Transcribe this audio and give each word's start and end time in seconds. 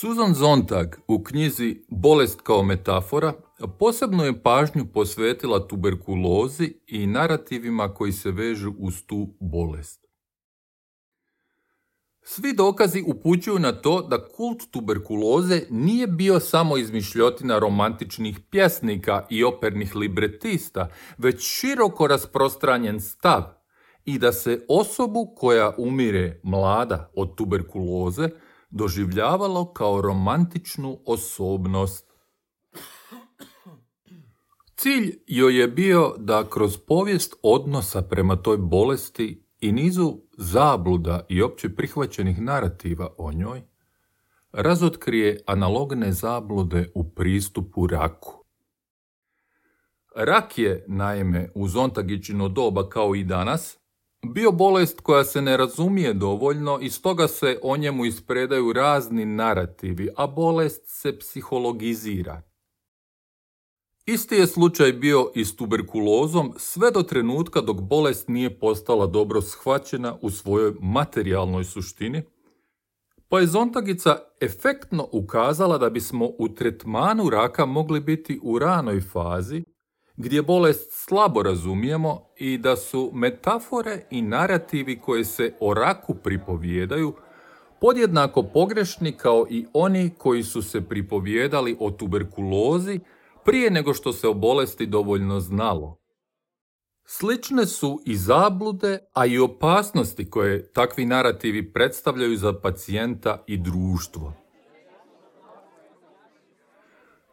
Susan 0.00 0.34
Zontag 0.34 0.86
u 1.08 1.24
knjizi 1.24 1.84
Bolest 1.88 2.40
kao 2.40 2.62
metafora 2.62 3.32
posebno 3.78 4.24
je 4.24 4.42
pažnju 4.42 4.86
posvetila 4.94 5.68
tuberkulozi 5.68 6.74
i 6.86 7.06
narativima 7.06 7.94
koji 7.94 8.12
se 8.12 8.30
vežu 8.30 8.72
uz 8.78 9.02
tu 9.06 9.28
bolest. 9.40 10.06
Svi 12.22 12.52
dokazi 12.52 13.04
upućuju 13.06 13.58
na 13.58 13.72
to 13.72 14.02
da 14.02 14.28
kult 14.28 14.70
tuberkuloze 14.70 15.62
nije 15.70 16.06
bio 16.06 16.40
samo 16.40 16.76
izmišljotina 16.76 17.58
romantičnih 17.58 18.40
pjesnika 18.50 19.26
i 19.30 19.44
opernih 19.44 19.96
libretista, 19.96 20.88
već 21.18 21.36
široko 21.40 22.06
rasprostranjen 22.06 23.00
stav 23.00 23.42
i 24.04 24.18
da 24.18 24.32
se 24.32 24.64
osobu 24.68 25.34
koja 25.36 25.74
umire 25.78 26.40
mlada 26.42 27.10
od 27.14 27.36
tuberkuloze 27.36 28.28
doživljavalo 28.70 29.72
kao 29.72 30.00
romantičnu 30.02 30.98
osobnost. 31.06 32.12
Cilj 34.76 35.18
joj 35.26 35.60
je 35.60 35.68
bio 35.68 36.14
da 36.18 36.50
kroz 36.50 36.78
povijest 36.78 37.34
odnosa 37.42 38.02
prema 38.02 38.36
toj 38.36 38.56
bolesti 38.56 39.46
i 39.60 39.72
nizu 39.72 40.18
zabluda 40.38 41.26
i 41.28 41.42
opće 41.42 41.74
prihvaćenih 41.74 42.40
narativa 42.40 43.14
o 43.18 43.32
njoj, 43.32 43.62
razotkrije 44.52 45.40
analogne 45.46 46.12
zablude 46.12 46.90
u 46.94 47.10
pristupu 47.10 47.86
raku. 47.86 48.44
Rak 50.16 50.58
je, 50.58 50.84
naime, 50.88 51.50
u 51.54 51.68
Zontagićino 51.68 52.48
doba 52.48 52.88
kao 52.88 53.14
i 53.14 53.24
danas, 53.24 53.78
bio 54.32 54.52
bolest 54.52 55.00
koja 55.00 55.24
se 55.24 55.42
ne 55.42 55.56
razumije 55.56 56.14
dovoljno 56.14 56.78
i 56.82 56.90
stoga 56.90 57.28
se 57.28 57.58
o 57.62 57.76
njemu 57.76 58.04
ispredaju 58.04 58.72
razni 58.72 59.24
narativi, 59.24 60.08
a 60.16 60.26
bolest 60.26 60.82
se 60.86 61.18
psihologizira. 61.18 62.42
Isti 64.06 64.34
je 64.34 64.46
slučaj 64.46 64.92
bio 64.92 65.30
i 65.34 65.44
s 65.44 65.56
tuberkulozom 65.56 66.54
sve 66.56 66.90
do 66.90 67.02
trenutka 67.02 67.60
dok 67.60 67.80
bolest 67.80 68.28
nije 68.28 68.58
postala 68.58 69.06
dobro 69.06 69.42
shvaćena 69.42 70.16
u 70.22 70.30
svojoj 70.30 70.74
materijalnoj 70.80 71.64
suštini, 71.64 72.22
pa 73.28 73.40
je 73.40 73.46
Zontagica 73.46 74.18
efektno 74.40 75.08
ukazala 75.12 75.78
da 75.78 75.90
bismo 75.90 76.28
u 76.38 76.48
tretmanu 76.48 77.30
raka 77.30 77.66
mogli 77.66 78.00
biti 78.00 78.40
u 78.42 78.58
ranoj 78.58 79.00
fazi, 79.00 79.64
gdje 80.16 80.42
bolest 80.42 80.90
slabo 80.92 81.42
razumijemo 81.42 82.20
i 82.36 82.58
da 82.58 82.76
su 82.76 83.10
metafore 83.14 84.06
i 84.10 84.22
narativi 84.22 85.00
koje 85.00 85.24
se 85.24 85.54
o 85.60 85.74
raku 85.74 86.14
pripovijedaju 86.14 87.14
podjednako 87.80 88.42
pogrešni 88.42 89.12
kao 89.12 89.46
i 89.50 89.66
oni 89.72 90.10
koji 90.18 90.42
su 90.42 90.62
se 90.62 90.80
pripovijedali 90.80 91.76
o 91.80 91.90
tuberkulozi 91.90 93.00
prije 93.44 93.70
nego 93.70 93.94
što 93.94 94.12
se 94.12 94.28
o 94.28 94.34
bolesti 94.34 94.86
dovoljno 94.86 95.40
znalo. 95.40 95.98
Slične 97.04 97.66
su 97.66 98.00
i 98.06 98.16
zablude, 98.16 98.98
a 99.12 99.26
i 99.26 99.38
opasnosti 99.38 100.30
koje 100.30 100.72
takvi 100.72 101.06
narativi 101.06 101.72
predstavljaju 101.72 102.36
za 102.36 102.52
pacijenta 102.52 103.44
i 103.46 103.56
društvo. 103.56 104.32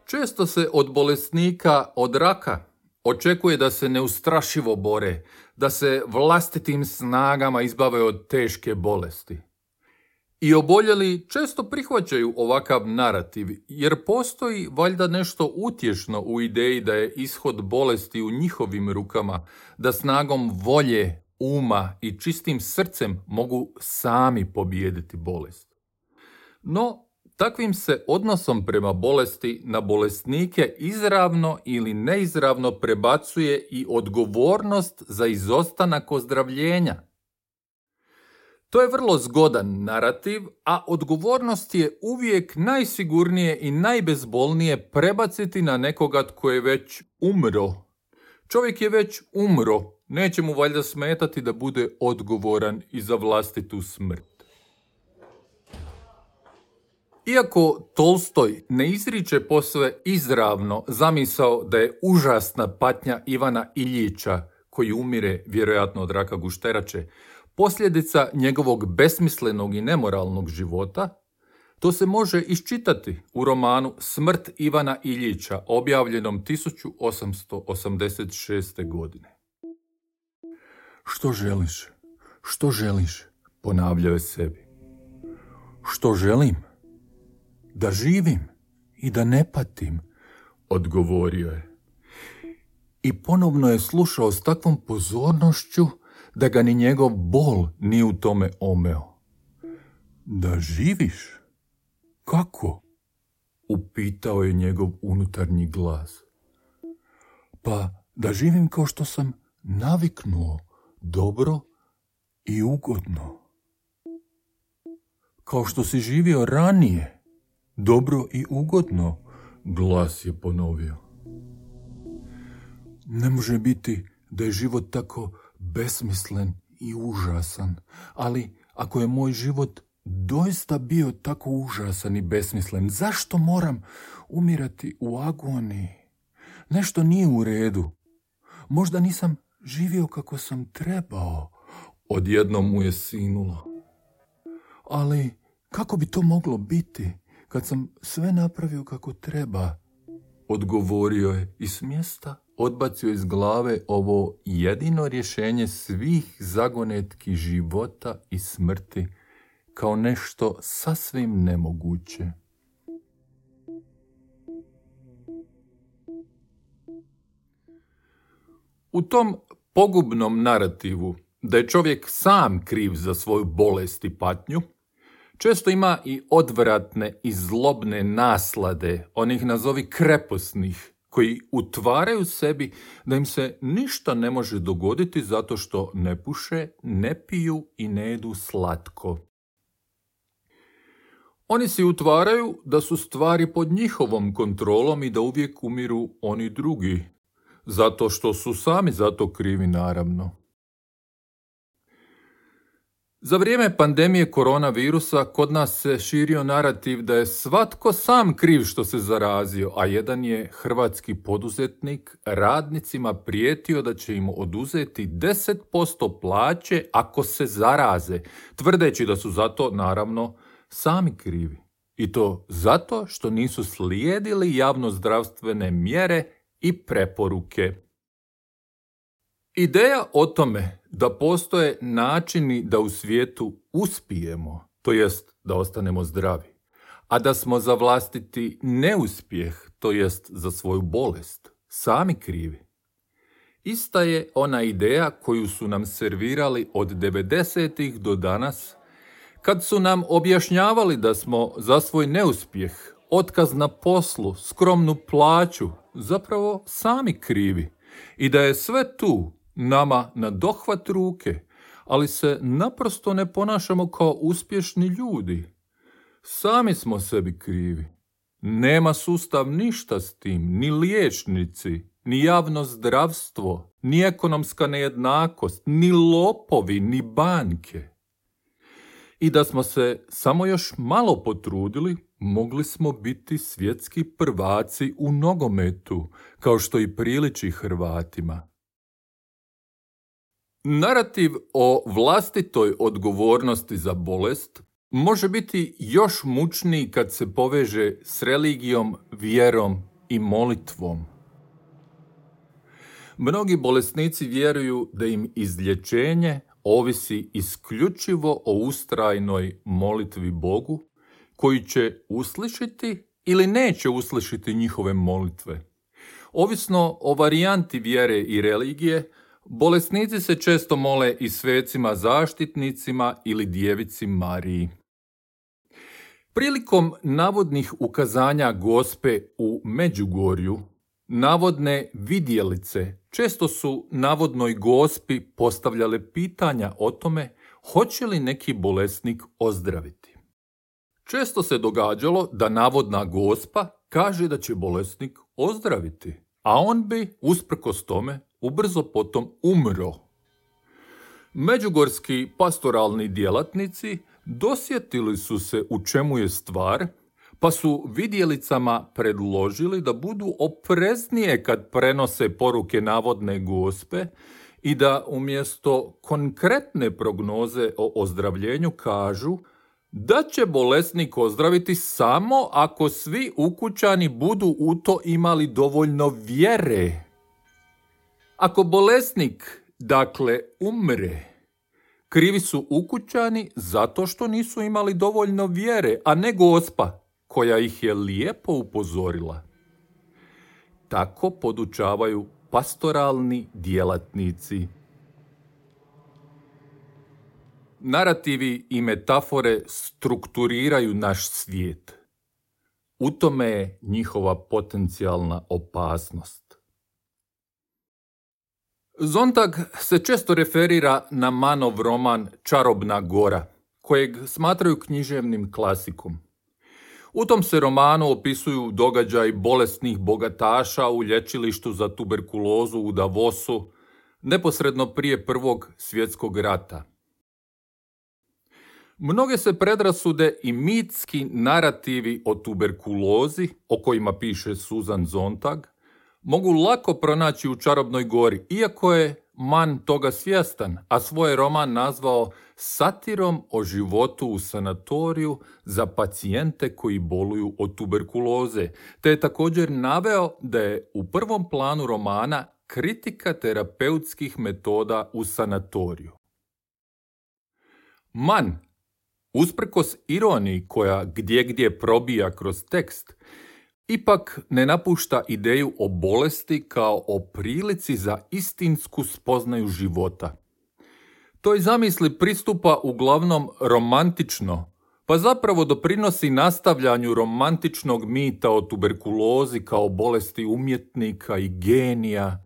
Često 0.06 0.46
se 0.46 0.70
od 0.74 0.94
bolesnika 0.94 1.86
od 1.96 2.16
raka 2.16 2.73
očekuje 3.04 3.58
da 3.58 3.72
se 3.72 3.90
neustrašivo 3.90 4.76
bore, 4.76 5.24
da 5.56 5.70
se 5.70 6.02
vlastitim 6.08 6.86
snagama 6.86 7.62
izbave 7.62 8.04
od 8.04 8.28
teške 8.28 8.76
bolesti. 8.76 9.38
I 10.42 10.54
oboljeli 10.54 11.26
često 11.30 11.64
prihvaćaju 11.64 12.34
ovakav 12.38 12.88
narativ, 12.88 13.48
jer 13.68 14.06
postoji 14.06 14.68
valjda 14.72 15.08
nešto 15.08 15.54
utješno 15.56 16.22
u 16.22 16.42
ideji 16.42 16.82
da 16.82 16.94
je 16.94 17.14
ishod 17.16 17.64
bolesti 17.64 18.22
u 18.22 18.32
njihovim 18.32 18.90
rukama, 18.90 19.46
da 19.78 19.92
snagom 19.92 20.52
volje, 20.64 21.24
uma 21.40 21.98
i 22.02 22.20
čistim 22.20 22.60
srcem 22.60 23.24
mogu 23.28 23.74
sami 23.80 24.54
pobijediti 24.54 25.18
bolest. 25.18 25.76
No, 26.62 27.06
takvim 27.36 27.74
se 27.74 28.04
odnosom 28.08 28.66
prema 28.66 28.94
bolesti 28.94 29.62
na 29.66 29.82
bolesnike 29.82 30.76
izravno 30.78 31.58
ili 31.66 31.94
neizravno 31.94 32.72
prebacuje 32.72 33.68
i 33.72 33.86
odgovornost 33.90 35.04
za 35.08 35.28
izostanak 35.28 36.12
ozdravljenja– 36.12 37.02
to 38.74 38.82
je 38.82 38.88
vrlo 38.88 39.18
zgodan 39.18 39.84
narativ, 39.84 40.42
a 40.66 40.84
odgovornost 40.88 41.76
je 41.76 42.00
uvijek 42.02 42.56
najsigurnije 42.56 43.58
i 43.62 43.72
najbezbolnije 43.72 44.90
prebaciti 44.90 45.62
na 45.62 45.78
nekoga 45.78 46.28
tko 46.28 46.52
je 46.52 46.62
već 46.62 47.04
umro. 47.20 47.74
Čovjek 48.48 48.82
je 48.82 48.90
već 48.90 49.22
umro, 49.34 49.82
neće 50.08 50.42
mu 50.42 50.54
valjda 50.54 50.84
smetati 50.84 51.42
da 51.42 51.54
bude 51.54 51.90
odgovoran 52.00 52.82
i 52.92 53.02
za 53.02 53.16
vlastitu 53.16 53.82
smrt. 53.82 54.33
Iako 57.26 57.90
Tolstoj 57.96 58.64
ne 58.70 58.90
izriče 58.90 59.48
posve 59.48 59.94
izravno 60.06 60.84
zamisao 60.88 61.64
da 61.64 61.78
je 61.78 62.00
užasna 62.02 62.78
patnja 62.78 63.22
Ivana 63.26 63.72
Iljića, 63.76 64.48
koji 64.70 64.92
umire 64.92 65.44
vjerojatno 65.48 66.02
od 66.02 66.12
raka 66.12 66.36
gušterače, 66.36 67.08
posljedica 67.56 68.30
njegovog 68.34 68.96
besmislenog 68.96 69.76
i 69.76 69.82
nemoralnog 69.82 70.50
života, 70.50 71.20
to 71.80 71.92
se 71.92 72.06
može 72.06 72.42
iščitati 72.42 73.20
u 73.34 73.46
romanu 73.46 73.96
Smrt 74.00 74.50
Ivana 74.58 74.98
Iljića, 75.04 75.64
objavljenom 75.68 76.44
1886. 76.44 78.90
godine. 78.90 79.38
Što 81.06 81.32
želiš? 81.32 81.90
Što 82.42 82.72
želiš? 82.72 83.26
Ponavljao 83.62 84.14
je 84.14 84.20
sebi. 84.20 84.66
Što 85.84 86.16
želim? 86.16 86.73
Da 87.74 87.92
živim 87.92 88.40
i 88.96 89.12
da 89.12 89.24
ne 89.24 89.52
patim, 89.52 90.00
odgovorio 90.70 91.52
je. 91.52 91.70
I 93.04 93.14
ponovno 93.14 93.70
je 93.70 93.80
slušao 93.80 94.32
s 94.32 94.42
takvom 94.42 94.82
pozornošću 94.82 95.86
da 96.36 96.50
ga 96.50 96.64
ni 96.64 96.74
njegov 96.74 97.10
bol 97.10 97.68
nije 97.80 98.04
u 98.04 98.14
tome 98.14 98.50
omeo. 98.60 99.14
Da 100.26 100.60
živiš? 100.60 101.40
Kako? 102.24 102.82
Upitao 103.70 104.44
je 104.44 104.54
njegov 104.54 104.92
unutarnji 105.02 105.68
glas. 105.68 106.24
Pa 107.62 107.90
da 108.16 108.34
živim 108.34 108.68
kao 108.68 108.86
što 108.86 109.06
sam 109.06 109.34
naviknuo, 109.64 110.60
dobro 111.02 111.60
i 112.46 112.64
ugodno. 112.64 113.40
Kao 115.44 115.66
što 115.66 115.84
si 115.84 116.00
živio 116.00 116.46
ranije, 116.46 117.13
dobro 117.76 118.26
i 118.32 118.46
ugodno, 118.50 119.18
glas 119.64 120.26
je 120.26 120.34
ponovio. 120.34 120.96
Ne 123.06 123.30
može 123.30 123.60
biti 123.60 124.06
da 124.30 124.44
je 124.44 124.52
život 124.52 124.92
tako 124.92 125.32
besmislen 125.60 126.54
i 126.80 126.96
užasan, 126.96 127.76
ali 128.14 128.56
ako 128.74 129.02
je 129.02 129.08
moj 129.08 129.32
život 129.32 129.80
doista 130.06 130.78
bio 130.78 131.12
tako 131.12 131.50
užasan 131.50 132.16
i 132.16 132.22
besmislen, 132.22 132.90
zašto 132.90 133.38
moram 133.38 133.82
umirati 134.30 134.98
u 135.00 135.18
agoniji? 135.20 135.90
Nešto 136.70 137.04
nije 137.04 137.28
u 137.28 137.44
redu. 137.44 137.92
Možda 138.70 139.00
nisam 139.00 139.36
živio 139.64 140.08
kako 140.08 140.38
sam 140.38 140.66
trebao. 140.66 141.52
Odjednom 142.10 142.72
mu 142.72 142.82
je 142.82 142.92
sinulo. 142.92 143.66
Ali 144.90 145.32
kako 145.70 145.98
bi 145.98 146.06
to 146.06 146.22
moglo 146.22 146.58
biti 146.58 147.12
kad 147.54 147.66
sam 147.66 147.88
sve 148.02 148.32
napravio 148.32 148.84
kako 148.84 149.14
treba? 149.14 149.80
Odgovorio 150.48 151.30
je 151.30 151.56
i 151.60 151.68
s 151.68 151.82
mjesta 151.82 152.36
odbacio 152.58 153.10
iz 153.10 153.26
glave 153.26 153.80
ovo 153.88 154.36
jedino 154.46 155.08
rješenje 155.08 155.68
svih 155.68 156.36
zagonetki 156.40 157.36
života 157.36 158.22
i 158.30 158.40
smrti 158.40 159.08
kao 159.74 159.96
nešto 159.96 160.56
sasvim 160.62 161.44
nemoguće. 161.44 162.32
U 168.92 169.02
tom 169.02 169.38
pogubnom 169.74 170.44
narativu 170.44 171.16
da 171.42 171.58
je 171.58 171.68
čovjek 171.68 172.06
sam 172.10 172.66
kriv 172.66 172.92
za 172.94 173.14
svoju 173.14 173.46
bolest 173.46 174.06
i 174.06 174.18
patnju, 174.18 174.62
često 175.44 175.70
ima 175.70 175.98
i 176.06 176.22
odvratne 176.30 177.14
i 177.24 177.32
zlobne 177.32 178.04
naslade, 178.04 179.08
onih 179.16 179.46
nazovi 179.46 179.90
kreposnih, 179.90 180.94
koji 181.10 181.40
utvaraju 181.52 182.26
sebi 182.26 182.72
da 183.06 183.16
im 183.16 183.26
se 183.26 183.58
ništa 183.62 184.14
ne 184.14 184.32
može 184.32 184.60
dogoditi 184.60 185.22
zato 185.22 185.58
što 185.58 185.92
ne 185.94 186.24
puše, 186.24 186.68
ne 186.84 187.26
piju 187.28 187.68
i 187.78 187.88
ne 187.88 188.10
jedu 188.10 188.34
slatko. 188.34 189.18
Oni 191.48 191.68
si 191.68 191.84
utvaraju 191.84 192.56
da 192.66 192.82
su 192.82 192.98
stvari 192.98 193.54
pod 193.54 193.72
njihovom 193.72 194.34
kontrolom 194.34 195.04
i 195.04 195.10
da 195.10 195.22
uvijek 195.22 195.64
umiru 195.64 196.10
oni 196.22 196.50
drugi, 196.50 197.06
zato 197.66 198.10
što 198.10 198.34
su 198.34 198.54
sami 198.54 198.92
za 198.92 199.12
to 199.12 199.34
krivi 199.34 199.68
naravno. 199.68 200.43
Za 203.26 203.38
vrijeme 203.38 203.78
pandemije 203.78 204.32
koronavirusa 204.32 205.26
kod 205.26 205.52
nas 205.52 205.82
se 205.82 206.00
širio 206.00 206.44
narativ 206.44 207.02
da 207.02 207.16
je 207.16 207.26
svatko 207.26 207.94
sam 207.94 208.36
kriv 208.36 208.64
što 208.64 208.84
se 208.84 208.98
zarazio, 208.98 209.72
a 209.76 209.86
jedan 209.86 210.26
je 210.26 210.50
hrvatski 210.54 211.16
poduzetnik 211.16 212.18
radnicima 212.26 213.14
prijetio 213.14 213.82
da 213.82 213.94
će 213.94 214.16
im 214.16 214.30
oduzeti 214.30 215.08
10% 215.08 216.20
plaće 216.22 216.86
ako 216.94 217.24
se 217.24 217.46
zaraze, 217.46 218.20
tvrdeći 218.56 219.06
da 219.06 219.16
su 219.16 219.32
zato 219.32 219.72
naravno 219.72 220.36
sami 220.70 221.18
krivi. 221.18 221.58
I 221.96 222.12
to 222.12 222.46
zato 222.50 223.06
što 223.08 223.30
nisu 223.30 223.64
slijedili 223.64 224.56
javnozdravstvene 224.56 225.72
mjere 225.72 226.24
i 226.60 226.86
preporuke. 226.86 227.74
Ideja 229.56 230.04
o 230.14 230.26
tome 230.26 230.83
da 230.94 231.10
postoje 231.10 231.78
načini 231.82 232.64
da 232.64 232.80
u 232.80 232.90
svijetu 232.90 233.54
uspijemo, 233.72 234.68
to 234.82 234.92
jest 234.92 235.34
da 235.44 235.56
ostanemo 235.56 236.04
zdravi, 236.04 236.54
a 237.08 237.20
da 237.20 237.34
smo 237.34 237.60
za 237.60 237.74
vlastiti 237.74 238.60
neuspjeh, 238.62 239.70
to 239.80 239.92
jest 239.92 240.26
za 240.30 240.52
svoju 240.52 240.82
bolest, 240.82 241.52
sami 241.68 242.16
krivi. 242.16 242.60
Ista 243.64 244.02
je 244.02 244.30
ona 244.36 244.64
ideja 244.64 245.12
koju 245.12 245.48
su 245.48 245.68
nam 245.68 245.86
servirali 245.86 246.70
od 246.74 246.92
90. 246.92 247.98
do 247.98 248.16
danas, 248.16 248.76
kad 249.42 249.64
su 249.64 249.80
nam 249.80 250.04
objašnjavali 250.10 250.98
da 250.98 251.14
smo 251.14 251.52
za 251.58 251.80
svoj 251.80 252.08
neuspjeh, 252.08 252.94
otkaz 253.10 253.54
na 253.54 253.68
poslu, 253.68 254.36
skromnu 254.36 254.96
plaću, 255.10 255.70
zapravo 255.94 256.64
sami 256.68 257.20
krivi 257.20 257.72
i 258.18 258.30
da 258.30 258.42
je 258.42 258.56
sve 258.56 258.98
tu 258.98 259.43
nama 259.56 260.12
na 260.16 260.30
dohvat 260.30 260.90
ruke, 260.90 261.40
ali 261.86 262.08
se 262.08 262.38
naprosto 262.42 263.14
ne 263.14 263.34
ponašamo 263.34 263.92
kao 263.92 264.12
uspješni 264.12 264.88
ljudi. 264.88 265.54
Sami 266.22 266.74
smo 266.74 267.00
sebi 267.00 267.40
krivi. 267.40 267.86
Nema 268.42 268.94
sustav 268.94 269.52
ništa 269.52 270.00
s 270.00 270.14
tim, 270.20 270.58
ni 270.60 270.72
liječnici, 270.72 271.82
ni 272.06 272.24
javno 272.24 272.64
zdravstvo, 272.64 273.74
ni 273.82 274.02
ekonomska 274.02 274.68
nejednakost, 274.68 275.64
ni 275.66 275.92
lopovi, 275.92 276.80
ni 276.80 277.02
banke. 277.02 277.90
I 279.20 279.30
da 279.30 279.44
smo 279.44 279.64
se 279.64 280.06
samo 280.10 280.46
još 280.46 280.74
malo 280.78 281.24
potrudili, 281.24 281.96
mogli 282.20 282.64
smo 282.64 282.92
biti 282.92 283.38
svjetski 283.38 284.04
prvaci 284.04 284.94
u 284.98 285.12
nogometu, 285.12 286.10
kao 286.40 286.60
što 286.60 286.80
i 286.80 286.96
priliči 286.96 287.52
Hrvatima. 287.52 288.53
Narativ 290.66 291.32
o 291.54 291.84
vlastitoj 291.86 292.74
odgovornosti 292.80 293.78
za 293.78 293.94
bolest 293.94 294.64
može 294.92 295.30
biti 295.30 295.76
još 295.80 296.24
mučniji 296.24 296.92
kad 296.92 297.14
se 297.14 297.34
poveže 297.34 297.96
s 298.04 298.24
religijom, 298.24 298.96
vjerom 299.12 299.84
i 300.10 300.20
molitvom. 300.20 301.06
Mnogi 303.18 303.58
bolesnici 303.58 304.28
vjeruju 304.28 304.90
da 304.94 305.06
im 305.06 305.32
izlječenje 305.36 306.40
ovisi 306.64 307.30
isključivo 307.34 308.42
o 308.46 308.54
ustrajnoj 308.54 309.62
molitvi 309.66 310.32
Bogu, 310.32 310.90
koji 311.36 311.64
će 311.64 311.98
uslišiti 312.10 313.08
ili 313.26 313.48
neće 313.48 313.90
uslišiti 313.90 314.54
njihove 314.54 314.94
molitve. 314.94 315.66
Ovisno 316.34 316.98
o 317.02 317.14
varijanti 317.14 317.80
vjere 317.80 318.22
i 318.22 318.42
religije, 318.42 319.12
Bolesnici 319.46 320.20
se 320.20 320.36
često 320.36 320.76
mole 320.76 321.16
i 321.20 321.30
svecima 321.30 321.96
zaštitnicima 321.96 323.16
ili 323.26 323.46
djevici 323.46 324.08
Mariji. 324.08 324.70
Prilikom 326.34 326.94
navodnih 327.04 327.74
ukazanja 327.80 328.52
gospe 328.52 329.20
u 329.38 329.62
Međugorju, 329.64 330.60
navodne 331.08 331.90
vidjelice 331.94 332.98
često 333.10 333.48
su 333.48 333.88
navodnoj 333.92 334.54
gospi 334.54 335.22
postavljale 335.22 336.12
pitanja 336.12 336.72
o 336.80 336.92
tome 336.92 337.36
hoće 337.72 338.06
li 338.06 338.20
neki 338.20 338.54
bolesnik 338.54 339.24
ozdraviti. 339.40 340.16
Često 341.04 341.44
se 341.44 341.58
događalo 341.58 342.30
da 342.34 342.50
navodna 342.50 343.06
gospa 343.06 343.70
kaže 343.90 344.28
da 344.28 344.38
će 344.38 344.56
bolesnik 344.56 345.20
ozdraviti, 345.36 346.14
a 346.42 346.62
on 346.62 346.88
bi, 346.88 347.18
usprkos 347.22 347.86
tome, 347.86 348.20
ubrzo 348.44 348.84
potom 348.84 349.32
umro. 349.42 349.92
Međugorski 351.34 352.28
pastoralni 352.38 353.08
djelatnici 353.08 353.98
dosjetili 354.26 355.18
su 355.18 355.40
se 355.40 355.64
u 355.70 355.86
čemu 355.86 356.18
je 356.18 356.30
stvar, 356.30 356.88
pa 357.40 357.52
su 357.52 357.90
vidjelicama 357.96 358.86
predložili 358.96 359.82
da 359.82 359.94
budu 359.94 360.34
opreznije 360.40 361.44
kad 361.44 361.70
prenose 361.72 362.38
poruke 362.38 362.82
navodne 362.82 363.40
gospe 363.40 364.06
i 364.62 364.76
da 364.76 365.06
umjesto 365.08 366.00
konkretne 366.02 366.98
prognoze 366.98 367.72
o 367.78 368.02
ozdravljenju 368.02 368.72
kažu 368.72 369.38
da 369.92 370.24
će 370.32 370.46
bolesnik 370.46 371.18
ozdraviti 371.18 371.76
samo 371.76 372.50
ako 372.52 372.90
svi 372.90 373.32
ukućani 373.38 374.10
budu 374.10 374.56
u 374.60 374.76
to 374.76 375.00
imali 375.06 375.48
dovoljno 375.48 376.10
vjere. 376.10 377.13
Ako 378.44 378.64
bolesnik, 378.64 379.64
dakle, 379.80 380.40
umre, 380.60 381.24
krivi 382.10 382.40
su 382.40 382.68
ukućani 382.70 383.50
zato 383.56 384.08
što 384.08 384.28
nisu 384.28 384.62
imali 384.62 384.94
dovoljno 384.94 385.46
vjere, 385.46 386.00
a 386.06 386.16
ne 386.16 386.34
gospa 386.34 387.04
koja 387.28 387.58
ih 387.58 387.84
je 387.84 387.94
lijepo 387.94 388.54
upozorila. 388.54 389.44
Tako 390.88 391.30
podučavaju 391.30 392.26
pastoralni 392.50 393.48
djelatnici. 393.54 394.68
Narativi 397.80 398.66
i 398.70 398.82
metafore 398.82 399.60
strukturiraju 399.68 400.94
naš 400.94 401.30
svijet. 401.30 401.94
U 403.00 403.12
tome 403.12 403.46
je 403.46 403.80
njihova 403.82 404.36
potencijalna 404.36 405.42
opasnost. 405.50 406.63
Zontag 409.00 409.56
se 409.80 410.00
često 410.00 410.34
referira 410.34 411.08
na 411.12 411.32
Manov 411.32 411.82
roman 411.82 412.28
Čarobna 412.44 413.02
gora, 413.02 413.46
kojeg 413.82 414.18
smatraju 414.26 414.80
književnim 414.80 415.52
klasikom. 415.52 416.18
U 417.14 417.26
tom 417.26 417.44
se 417.44 417.60
romanu 417.60 418.12
opisuju 418.12 418.72
događaj 418.72 419.32
bolesnih 419.32 419.98
bogataša 419.98 420.90
u 420.90 421.04
lječilištu 421.04 421.72
za 421.72 421.96
tuberkulozu 421.96 422.80
u 422.80 422.92
Davosu, 422.92 423.72
neposredno 424.22 424.86
prije 424.86 425.26
Prvog 425.26 425.72
svjetskog 425.78 426.38
rata. 426.38 426.84
Mnoge 428.98 429.38
se 429.38 429.54
predrasude 429.60 430.40
i 430.44 430.52
mitski 430.54 431.26
narativi 431.26 432.22
o 432.26 432.36
tuberkulozi, 432.36 433.50
o 433.68 433.82
kojima 433.82 434.18
piše 434.20 434.56
Susan 434.56 435.06
Zontag, 435.06 435.73
mogu 436.24 436.52
lako 436.52 436.94
pronaći 436.94 437.50
u 437.50 437.56
Čarobnoj 437.56 438.04
gori, 438.04 438.46
iako 438.50 438.94
je 438.94 439.24
Man 439.36 439.80
toga 439.86 440.12
svjestan, 440.12 440.78
a 440.88 441.00
svoj 441.00 441.36
roman 441.36 441.74
nazvao 441.74 442.32
satirom 442.56 443.44
o 443.52 443.64
životu 443.64 444.28
u 444.28 444.40
sanatoriju 444.40 445.40
za 445.66 445.86
pacijente 445.86 446.76
koji 446.76 447.00
boluju 447.00 447.56
od 447.60 447.76
tuberkuloze, 447.76 448.70
te 449.02 449.10
je 449.10 449.20
također 449.20 449.72
naveo 449.72 450.32
da 450.42 450.60
je 450.60 450.92
u 450.94 451.04
prvom 451.04 451.50
planu 451.50 451.86
romana 451.88 452.46
kritika 452.68 453.34
terapeutskih 453.34 454.40
metoda 454.40 455.10
u 455.14 455.24
sanatoriju. 455.24 456.12
Man, 458.14 458.60
usprkos 459.34 459.96
ironiji 460.08 460.66
koja 460.68 461.04
gdje 461.04 461.44
gdje 461.44 461.80
probija 461.80 462.32
kroz 462.32 462.64
tekst, 462.64 463.16
ipak 463.88 464.40
ne 464.50 464.66
napušta 464.66 465.22
ideju 465.28 465.74
o 465.80 465.88
bolesti 465.88 466.70
kao 466.70 467.04
o 467.08 467.20
prilici 467.20 467.98
za 467.98 468.18
istinsku 468.32 469.04
spoznaju 469.04 469.68
života. 469.68 470.36
Toj 471.42 471.60
zamisli 471.60 472.18
pristupa 472.18 472.80
uglavnom 472.84 473.50
romantično, 473.60 474.72
pa 475.06 475.18
zapravo 475.18 475.66
doprinosi 475.66 476.30
nastavljanju 476.30 477.14
romantičnog 477.14 478.06
mita 478.06 478.50
o 478.50 478.62
tuberkulozi 478.62 479.66
kao 479.66 479.90
bolesti 479.90 480.46
umjetnika 480.46 481.38
i 481.38 481.50
genija, 481.50 482.46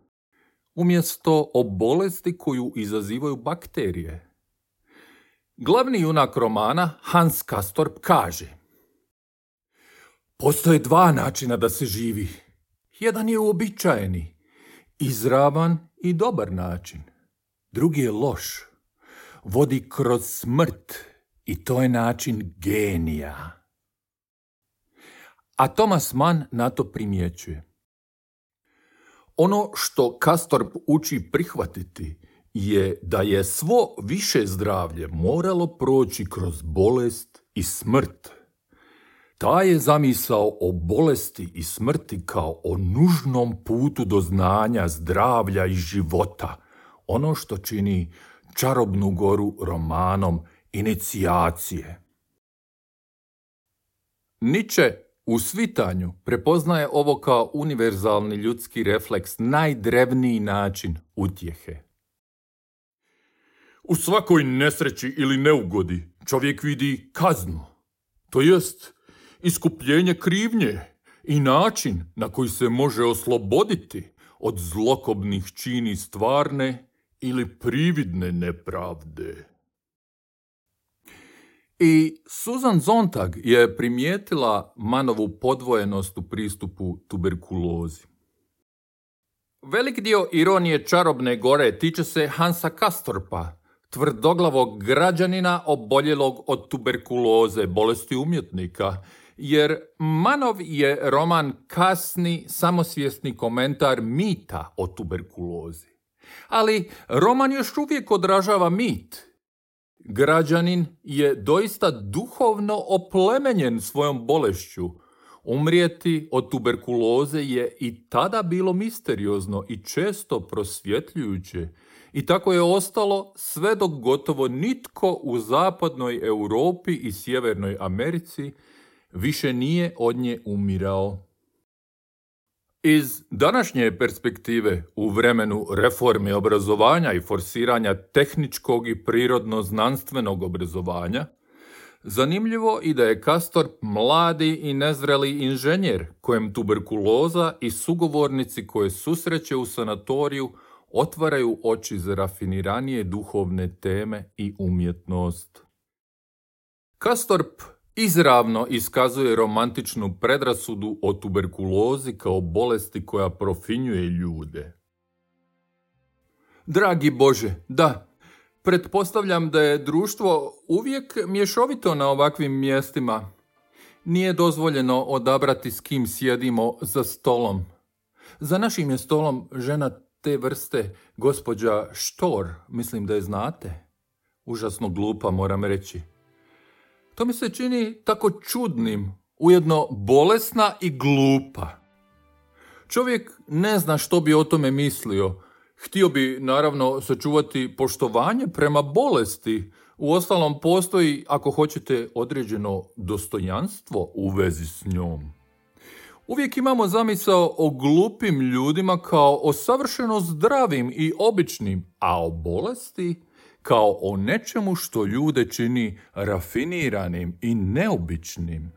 umjesto 0.76 1.52
o 1.54 1.64
bolesti 1.64 2.38
koju 2.38 2.74
izazivaju 2.76 3.36
bakterije. 3.36 4.30
Glavni 5.58 6.02
junak 6.02 6.38
romana, 6.38 6.94
Hans 7.02 7.42
Kastorp, 7.42 7.94
kaže 8.02 8.57
Postoje 10.40 10.80
dva 10.80 11.12
načina 11.12 11.58
da 11.58 11.70
se 11.70 11.86
živi. 11.86 12.28
Jedan 13.00 13.30
je 13.30 13.40
uobičajeni, 13.40 14.36
izravan 15.00 15.90
i 16.04 16.14
dobar 16.14 16.52
način. 16.52 17.02
Drugi 17.72 18.02
je 18.02 18.12
loš, 18.12 18.62
vodi 19.44 19.90
kroz 19.90 20.26
smrt 20.26 20.94
i 21.46 21.64
to 21.64 21.82
je 21.82 21.90
način 21.90 22.54
genija. 22.58 23.52
A 25.56 25.68
Thomas 25.68 26.14
Mann 26.14 26.44
na 26.52 26.70
to 26.70 26.92
primjećuje. 26.92 27.64
Ono 29.36 29.72
što 29.76 30.20
Kastorp 30.20 30.76
uči 30.88 31.30
prihvatiti 31.32 32.20
je 32.54 33.00
da 33.02 33.22
je 33.22 33.44
svo 33.44 33.96
više 34.04 34.42
zdravlje 34.46 35.08
moralo 35.08 35.78
proći 35.78 36.26
kroz 36.30 36.62
bolest 36.62 37.42
i 37.54 37.64
smrt. 37.64 38.37
Ta 39.38 39.62
je 39.62 39.80
zamisao 39.80 40.58
o 40.62 40.72
bolesti 40.72 41.50
i 41.54 41.64
smrti 41.64 42.26
kao 42.26 42.62
o 42.64 42.78
nužnom 42.78 43.64
putu 43.64 44.06
do 44.06 44.22
znanja, 44.22 44.88
zdravlja 44.88 45.66
i 45.66 45.74
života, 45.74 46.56
ono 47.08 47.36
što 47.36 47.58
čini 47.58 48.14
čarobnu 48.56 49.12
goru 49.12 49.56
romanom 49.62 50.40
inicijacije. 50.72 52.02
Niče 54.42 54.98
u 55.26 55.40
svitanju 55.40 56.14
prepoznaje 56.24 56.88
ovo 56.92 57.20
kao 57.20 57.52
univerzalni 57.54 58.36
ljudski 58.36 58.84
refleks, 58.84 59.36
najdrevniji 59.38 60.40
način 60.40 60.98
utjehe. 61.16 61.80
U 63.84 63.96
svakoj 63.96 64.44
nesreći 64.44 65.16
ili 65.18 65.38
neugodi 65.38 66.10
čovjek 66.26 66.64
vidi 66.64 67.10
kaznu, 67.14 67.66
to 68.30 68.42
jest 68.42 68.97
iskupljenje 69.42 70.14
krivnje 70.14 70.80
i 71.24 71.40
način 71.40 72.04
na 72.16 72.30
koji 72.30 72.50
se 72.50 72.70
može 72.70 73.04
osloboditi 73.04 74.10
od 74.40 74.58
zlokobnih 74.58 75.52
čini 75.54 75.96
stvarne 75.96 76.90
ili 77.22 77.60
prividne 77.60 78.32
nepravde. 78.32 79.48
I 81.80 82.18
Susan 82.28 82.80
Zontag 82.80 83.36
je 83.44 83.78
primijetila 83.78 84.74
Manovu 84.76 85.40
podvojenost 85.40 86.18
u 86.18 86.22
pristupu 86.22 86.98
tuberkulozi. 87.08 88.02
Velik 89.62 90.00
dio 90.00 90.28
ironije 90.32 90.86
čarobne 90.86 91.38
gore 91.38 91.80
tiče 91.80 92.04
se 92.04 92.28
Hansa 92.28 92.70
Kastorpa, 92.70 93.58
tvrdoglavog 93.90 94.84
građanina 94.84 95.64
oboljelog 95.66 96.44
od 96.48 96.68
tuberkuloze, 96.70 97.68
bolesti 97.68 98.16
umjetnika, 98.16 99.04
jer 99.38 99.80
Manov 100.00 100.62
je 100.62 101.00
roman 101.02 101.54
kasni, 101.68 102.46
samosvjesni 102.48 103.38
komentar 103.38 104.02
mita 104.02 104.74
o 104.78 104.88
tuberkulozi. 104.88 105.88
Ali 106.48 106.90
roman 107.08 107.52
još 107.52 107.78
uvijek 107.78 108.12
odražava 108.12 108.70
mit. 108.70 109.24
Građanin 110.00 110.86
je 111.04 111.36
doista 111.36 111.92
duhovno 111.92 112.84
oplemenjen 112.88 113.82
svojom 113.82 114.28
bolešću. 114.28 114.90
Umrijeti 115.44 116.30
od 116.32 116.52
tuberkuloze 116.52 117.42
je 117.42 117.76
i 117.80 118.10
tada 118.10 118.44
bilo 118.44 118.74
misteriozno 118.74 119.66
i 119.70 119.84
često 119.84 120.40
prosvjetljujuće, 120.40 121.70
i 122.14 122.26
tako 122.26 122.54
je 122.54 122.62
ostalo 122.62 123.34
sve 123.36 123.76
dok 123.76 123.92
gotovo 123.92 124.48
nitko 124.48 125.20
u 125.24 125.40
zapadnoj 125.40 126.20
Europi 126.24 126.94
i 126.94 127.12
sjevernoj 127.12 127.78
Americi 127.80 128.52
više 129.18 129.54
nije 129.54 129.94
od 129.98 130.16
nje 130.16 130.40
umirao. 130.46 131.24
Iz 132.84 133.24
današnje 133.32 133.98
perspektive 133.98 134.84
u 134.96 135.10
vremenu 135.10 135.66
reforme 135.78 136.36
obrazovanja 136.36 137.14
i 137.14 137.22
forsiranja 137.22 137.96
tehničkog 138.14 138.88
i 138.88 139.04
prirodno-znanstvenog 139.04 140.44
obrazovanja, 140.44 141.26
zanimljivo 142.04 142.80
i 142.84 142.94
da 142.94 143.04
je 143.04 143.22
Kastor 143.22 143.68
mladi 143.82 144.56
i 144.56 144.74
nezreli 144.74 145.32
inženjer 145.32 146.06
kojem 146.22 146.54
tuberkuloza 146.54 147.54
i 147.62 147.72
sugovornici 147.72 148.68
koje 148.68 148.90
susreće 148.90 149.56
u 149.56 149.66
sanatoriju 149.66 150.52
otvaraju 150.92 151.60
oči 151.64 152.00
za 152.00 152.16
rafiniranije 152.16 153.04
duhovne 153.04 153.76
teme 153.76 154.32
i 154.38 154.54
umjetnost. 154.60 155.62
Kastorp 156.98 157.62
izravno 157.98 158.68
iskazuje 158.70 159.36
romantičnu 159.36 160.18
predrasudu 160.22 161.00
o 161.02 161.14
tuberkulozi 161.14 162.18
kao 162.18 162.42
bolesti 162.42 163.06
koja 163.06 163.30
profinjuje 163.30 164.10
ljude. 164.10 164.78
Dragi 166.66 167.12
Bože, 167.12 167.56
da, 167.68 168.08
pretpostavljam 168.62 169.50
da 169.50 169.62
je 169.62 169.78
društvo 169.78 170.54
uvijek 170.68 171.18
mješovito 171.28 171.96
na 171.96 172.08
ovakvim 172.08 172.60
mjestima. 172.60 173.32
Nije 174.06 174.34
dozvoljeno 174.34 175.02
odabrati 175.02 175.72
s 175.72 175.82
kim 175.82 176.08
sjedimo 176.08 176.74
za 176.82 177.04
stolom. 177.04 177.66
Za 178.40 178.58
našim 178.58 178.92
je 178.92 178.98
stolom 178.98 179.50
žena 179.56 179.90
te 180.22 180.38
vrste 180.38 180.96
gospođa 181.18 181.88
Štor, 181.94 182.48
mislim 182.68 183.06
da 183.06 183.16
je 183.16 183.22
znate. 183.22 183.88
Užasno 184.46 184.90
glupa, 184.90 185.32
moram 185.32 185.66
reći. 185.66 186.17
To 187.18 187.26
mi 187.26 187.34
se 187.34 187.50
čini 187.50 188.02
tako 188.04 188.32
čudnim, 188.32 189.12
ujedno 189.40 189.88
bolesna 189.92 190.74
i 190.82 190.90
glupa. 190.90 191.68
Čovjek 192.88 193.32
ne 193.48 193.80
zna 193.80 193.98
što 193.98 194.20
bi 194.20 194.34
o 194.34 194.44
tome 194.44 194.72
mislio. 194.72 195.42
Htio 195.76 196.10
bi, 196.10 196.38
naravno, 196.40 197.02
sačuvati 197.02 197.76
poštovanje 197.78 198.48
prema 198.48 198.82
bolesti. 198.82 199.72
U 199.98 200.14
ostalom 200.14 200.60
postoji, 200.62 201.26
ako 201.28 201.52
hoćete, 201.52 202.10
određeno 202.16 202.84
dostojanstvo 202.96 204.12
u 204.14 204.30
vezi 204.30 204.66
s 204.66 204.86
njom. 204.86 205.32
Uvijek 206.28 206.58
imamo 206.58 206.88
zamisao 206.88 207.56
o 207.58 207.70
glupim 207.70 208.42
ljudima 208.42 209.02
kao 209.02 209.40
o 209.44 209.54
savršeno 209.54 210.20
zdravim 210.20 210.92
i 210.96 211.14
običnim, 211.20 211.94
a 212.00 212.26
o 212.26 212.30
bolesti 212.30 213.27
kao 213.68 213.98
o 214.02 214.18
nečemu 214.18 214.76
što 214.76 215.06
ljude 215.06 215.50
čini 215.50 216.00
rafiniranim 216.14 217.38
i 217.42 217.56
neobičnim. 217.56 218.72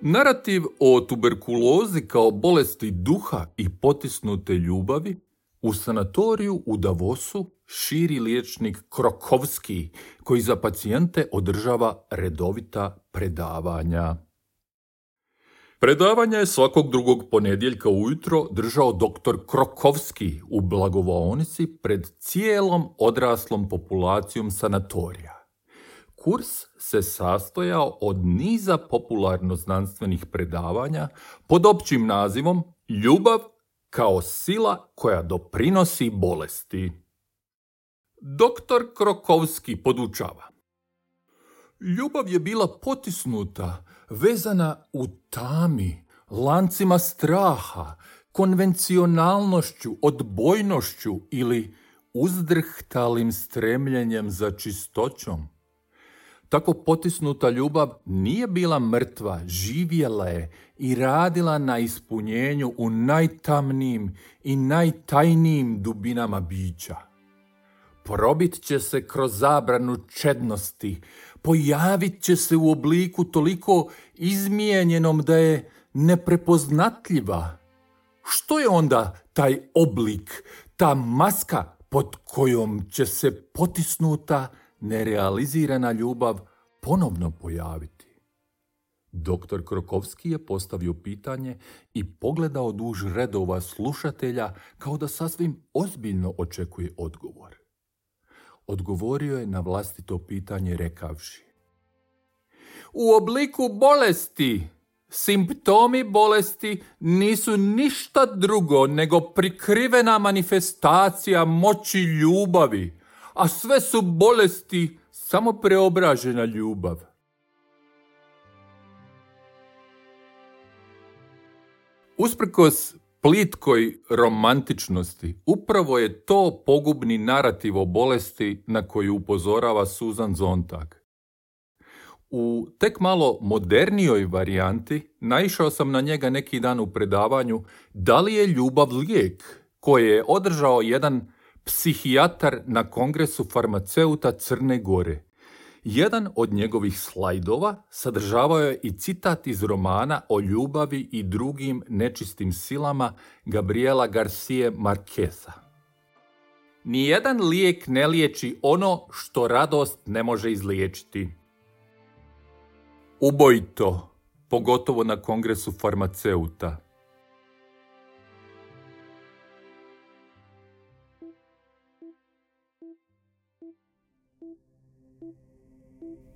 Narativ 0.00 0.62
o 0.80 1.00
tuberkulozi 1.00 2.00
kao 2.08 2.30
bolesti 2.30 2.90
duha 2.90 3.46
i 3.56 3.68
potisnute 3.68 4.52
ljubavi 4.52 5.29
u 5.62 5.72
sanatoriju 5.72 6.62
u 6.66 6.76
Davosu 6.76 7.50
širi 7.66 8.20
liječnik 8.20 8.78
Krokovski, 8.88 9.90
koji 10.24 10.40
za 10.40 10.56
pacijente 10.56 11.28
održava 11.32 12.06
redovita 12.10 12.96
predavanja. 13.12 14.16
Predavanja 15.80 16.38
je 16.38 16.46
svakog 16.46 16.90
drugog 16.90 17.24
ponedjeljka 17.30 17.88
ujutro 17.88 18.46
držao 18.50 18.92
doktor 18.92 19.46
Krokovski 19.46 20.40
u 20.50 20.60
blagovaonici 20.60 21.66
pred 21.82 22.06
cijelom 22.18 22.88
odraslom 22.98 23.68
populacijom 23.68 24.50
sanatorija. 24.50 25.46
Kurs 26.14 26.46
se 26.78 27.02
sastojao 27.02 27.98
od 28.00 28.24
niza 28.24 28.78
popularno-znanstvenih 28.78 30.26
predavanja 30.26 31.08
pod 31.46 31.66
općim 31.66 32.06
nazivom 32.06 32.62
Ljubav 32.88 33.38
kao 33.90 34.22
sila 34.22 34.88
koja 34.94 35.22
doprinosi 35.22 36.10
bolesti. 36.10 36.92
Doktor 38.20 38.94
Krokovski 38.96 39.76
podučava. 39.76 40.48
Ljubav 41.80 42.28
je 42.28 42.38
bila 42.38 42.78
potisnuta, 42.78 43.84
vezana 44.10 44.84
u 44.92 45.06
tami, 45.30 46.06
lancima 46.30 46.98
straha, 46.98 47.96
konvencionalnošću, 48.32 49.96
odbojnošću 50.02 51.20
ili 51.30 51.76
uzdrhtalim 52.12 53.32
stremljenjem 53.32 54.30
za 54.30 54.50
čistoćom. 54.50 55.59
Tako 56.50 56.72
potisnuta 56.72 57.50
ljubav 57.50 57.90
nije 58.04 58.46
bila 58.46 58.78
mrtva, 58.78 59.40
živjela 59.46 60.28
je 60.28 60.52
i 60.78 60.94
radila 60.94 61.58
na 61.58 61.78
ispunjenju 61.78 62.72
u 62.76 62.90
najtamnijim 62.90 64.16
i 64.44 64.56
najtajnijim 64.56 65.82
dubinama 65.82 66.40
bića. 66.40 66.96
Probit 68.04 68.60
će 68.62 68.80
se 68.80 69.06
kroz 69.06 69.38
zabranu 69.38 69.96
čednosti, 69.96 71.00
pojavit 71.42 72.22
će 72.22 72.36
se 72.36 72.56
u 72.56 72.70
obliku 72.70 73.24
toliko 73.24 73.88
izmijenjenom 74.14 75.18
da 75.18 75.36
je 75.36 75.70
neprepoznatljiva. 75.92 77.58
Što 78.24 78.58
je 78.58 78.68
onda 78.68 79.18
taj 79.32 79.60
oblik, 79.74 80.42
ta 80.76 80.94
maska 80.94 81.64
pod 81.88 82.16
kojom 82.24 82.86
će 82.90 83.06
se 83.06 83.42
potisnuta, 83.42 84.48
nerealizirana 84.80 85.92
ljubav 85.92 86.40
ponovno 86.80 87.30
pojaviti. 87.30 88.10
Doktor 89.12 89.64
Krokovski 89.64 90.30
je 90.30 90.46
postavio 90.46 90.94
pitanje 90.94 91.58
i 91.94 92.14
pogledao 92.14 92.72
duž 92.72 93.04
redova 93.14 93.60
slušatelja 93.60 94.54
kao 94.78 94.96
da 94.96 95.08
sasvim 95.08 95.62
ozbiljno 95.74 96.34
očekuje 96.38 96.90
odgovor. 96.96 97.56
Odgovorio 98.66 99.38
je 99.38 99.46
na 99.46 99.60
vlastito 99.60 100.18
pitanje 100.18 100.76
rekavši. 100.76 101.44
U 102.92 103.12
obliku 103.12 103.68
bolesti, 103.80 104.68
simptomi 105.08 106.04
bolesti 106.04 106.82
nisu 107.00 107.56
ništa 107.56 108.26
drugo 108.26 108.86
nego 108.86 109.20
prikrivena 109.20 110.18
manifestacija 110.18 111.44
moći 111.44 111.98
ljubavi, 111.98 112.99
a 113.34 113.48
sve 113.48 113.80
su 113.80 114.02
bolesti 114.02 114.98
samo 115.10 115.52
preobražena 115.52 116.44
ljubav. 116.44 117.00
Usprkos 122.16 122.94
plitkoj 123.20 123.96
romantičnosti, 124.10 125.34
upravo 125.46 125.98
je 125.98 126.20
to 126.20 126.62
pogubni 126.66 127.18
narativ 127.18 127.78
o 127.78 127.84
bolesti 127.84 128.62
na 128.66 128.88
koju 128.88 129.14
upozorava 129.14 129.86
Susan 129.86 130.34
Zontag. 130.34 130.94
U 132.30 132.66
tek 132.78 133.00
malo 133.00 133.38
modernijoj 133.40 134.24
varijanti 134.24 135.10
naišao 135.20 135.70
sam 135.70 135.90
na 135.90 136.00
njega 136.00 136.30
neki 136.30 136.60
dan 136.60 136.80
u 136.80 136.86
predavanju 136.86 137.64
Da 137.94 138.20
li 138.20 138.34
je 138.34 138.46
ljubav 138.46 138.88
lijek, 138.92 139.62
koje 139.80 140.10
je 140.10 140.24
održao 140.28 140.80
jedan 140.82 141.32
psihijatar 141.64 142.62
na 142.66 142.90
kongresu 142.90 143.44
farmaceuta 143.52 144.32
Crne 144.32 144.78
Gore. 144.78 145.24
Jedan 145.84 146.28
od 146.36 146.52
njegovih 146.52 147.00
slajdova 147.00 147.82
sadržavao 147.90 148.58
je 148.58 148.80
i 148.82 148.98
citat 148.98 149.46
iz 149.46 149.62
romana 149.62 150.20
o 150.28 150.40
ljubavi 150.40 151.08
i 151.12 151.22
drugim 151.22 151.82
nečistim 151.88 152.52
silama 152.52 153.14
Gabriela 153.44 154.06
Garcije 154.06 154.70
Marqueza. 154.70 155.52
Nijedan 156.84 157.40
lijek 157.48 157.86
ne 157.86 158.06
liječi 158.06 158.58
ono 158.62 159.06
što 159.12 159.48
radost 159.48 159.98
ne 160.06 160.22
može 160.22 160.52
izliječiti. 160.52 161.28
Ubojito, 163.20 164.14
pogotovo 164.48 165.04
na 165.04 165.22
kongresu 165.22 165.72
farmaceuta. 165.72 166.89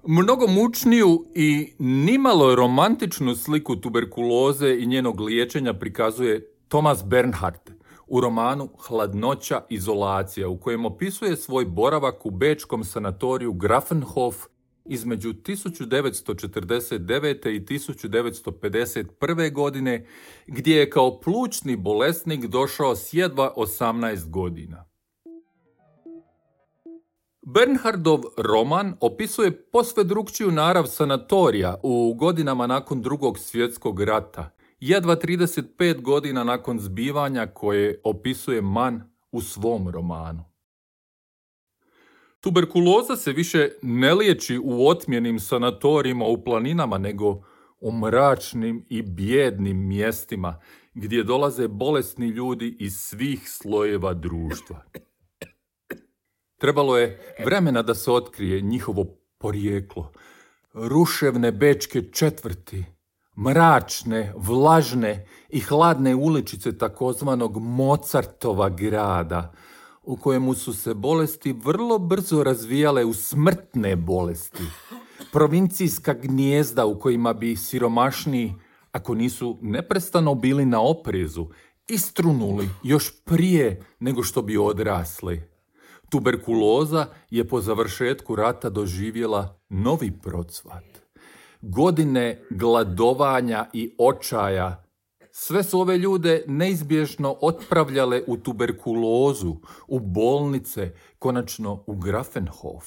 Mnogo 0.06 0.46
mučniju 0.46 1.24
i 1.34 1.72
nimalo 1.78 2.54
romantičnu 2.54 3.34
sliku 3.34 3.76
tuberkuloze 3.76 4.76
i 4.78 4.86
njenog 4.86 5.20
liječenja 5.20 5.74
prikazuje 5.74 6.52
Thomas 6.68 7.04
Bernhardt 7.04 7.70
u 8.06 8.20
romanu 8.20 8.68
Hladnoća 8.78 9.60
izolacija 9.68 10.48
u 10.48 10.60
kojem 10.60 10.84
opisuje 10.84 11.36
svoj 11.36 11.64
boravak 11.64 12.26
u 12.26 12.30
bečkom 12.30 12.84
sanatoriju 12.84 13.52
Grafenhof 13.52 14.36
između 14.84 15.32
1949. 15.32 17.48
i 17.48 17.60
1951. 17.60 19.52
godine 19.52 20.06
gdje 20.46 20.76
je 20.76 20.90
kao 20.90 21.20
plućni 21.20 21.76
bolesnik 21.76 22.46
došao 22.46 22.96
s 22.96 23.14
jedva 23.14 23.54
18 23.56 24.30
godina. 24.30 24.93
Bernhardov 27.46 28.22
roman 28.36 28.94
opisuje 29.00 29.62
posve 29.62 30.04
drugčiju 30.04 30.50
narav 30.50 30.86
sanatorija 30.86 31.80
u 31.82 32.14
godinama 32.14 32.66
nakon 32.66 33.02
drugog 33.02 33.38
svjetskog 33.38 34.00
rata, 34.00 34.50
jedva 34.80 35.16
35 35.16 36.00
godina 36.00 36.44
nakon 36.44 36.78
zbivanja 36.78 37.46
koje 37.46 38.00
opisuje 38.04 38.60
Man 38.60 39.12
u 39.32 39.40
svom 39.40 39.88
romanu. 39.88 40.44
Tuberkuloza 42.40 43.16
se 43.16 43.32
više 43.32 43.68
ne 43.82 44.14
liječi 44.14 44.60
u 44.64 44.88
otmjenim 44.88 45.40
sanatorijima 45.40 46.24
u 46.24 46.44
planinama, 46.44 46.98
nego 46.98 47.42
u 47.80 47.92
mračnim 47.92 48.86
i 48.88 49.02
bijednim 49.02 49.86
mjestima 49.88 50.60
gdje 50.94 51.24
dolaze 51.24 51.68
bolesni 51.68 52.28
ljudi 52.28 52.76
iz 52.80 52.96
svih 52.96 53.50
slojeva 53.50 54.14
društva. 54.14 54.84
Trebalo 56.64 56.96
je 56.96 57.34
vremena 57.44 57.82
da 57.82 57.94
se 57.94 58.10
otkrije 58.10 58.60
njihovo 58.60 59.04
porijeklo. 59.38 60.12
Ruševne 60.72 61.52
bečke 61.52 62.02
četvrti, 62.12 62.84
mračne, 63.38 64.32
vlažne 64.36 65.26
i 65.48 65.60
hladne 65.60 66.14
uličice 66.14 66.78
takozvanog 66.78 67.58
Mozartova 67.58 68.68
grada, 68.68 69.52
u 70.02 70.16
kojemu 70.16 70.54
su 70.54 70.72
se 70.72 70.94
bolesti 70.94 71.52
vrlo 71.52 71.98
brzo 71.98 72.42
razvijale 72.42 73.04
u 73.04 73.12
smrtne 73.14 73.96
bolesti. 73.96 74.64
Provincijska 75.32 76.14
gnijezda 76.14 76.86
u 76.86 76.98
kojima 76.98 77.32
bi 77.32 77.56
siromašniji, 77.56 78.54
ako 78.92 79.14
nisu 79.14 79.58
neprestano 79.62 80.34
bili 80.34 80.66
na 80.66 80.80
oprezu, 80.80 81.46
istrunuli 81.88 82.68
još 82.82 83.24
prije 83.24 83.82
nego 84.00 84.22
što 84.22 84.42
bi 84.42 84.56
odrasli. 84.56 85.53
Tuberkuloza 86.14 87.06
je 87.30 87.48
po 87.48 87.60
završetku 87.60 88.36
rata 88.36 88.70
doživjela 88.70 89.60
novi 89.68 90.12
procvat. 90.22 90.84
Godine 91.62 92.42
gladovanja 92.50 93.66
i 93.72 93.94
očaja 93.98 94.84
sve 95.30 95.62
su 95.62 95.80
ove 95.80 95.98
ljude 95.98 96.44
neizbježno 96.46 97.36
otpravljale 97.40 98.22
u 98.26 98.36
tuberkulozu, 98.36 99.56
u 99.88 100.00
bolnice, 100.00 100.92
konačno 101.18 101.84
u 101.86 101.96
Grafenhof. 101.96 102.86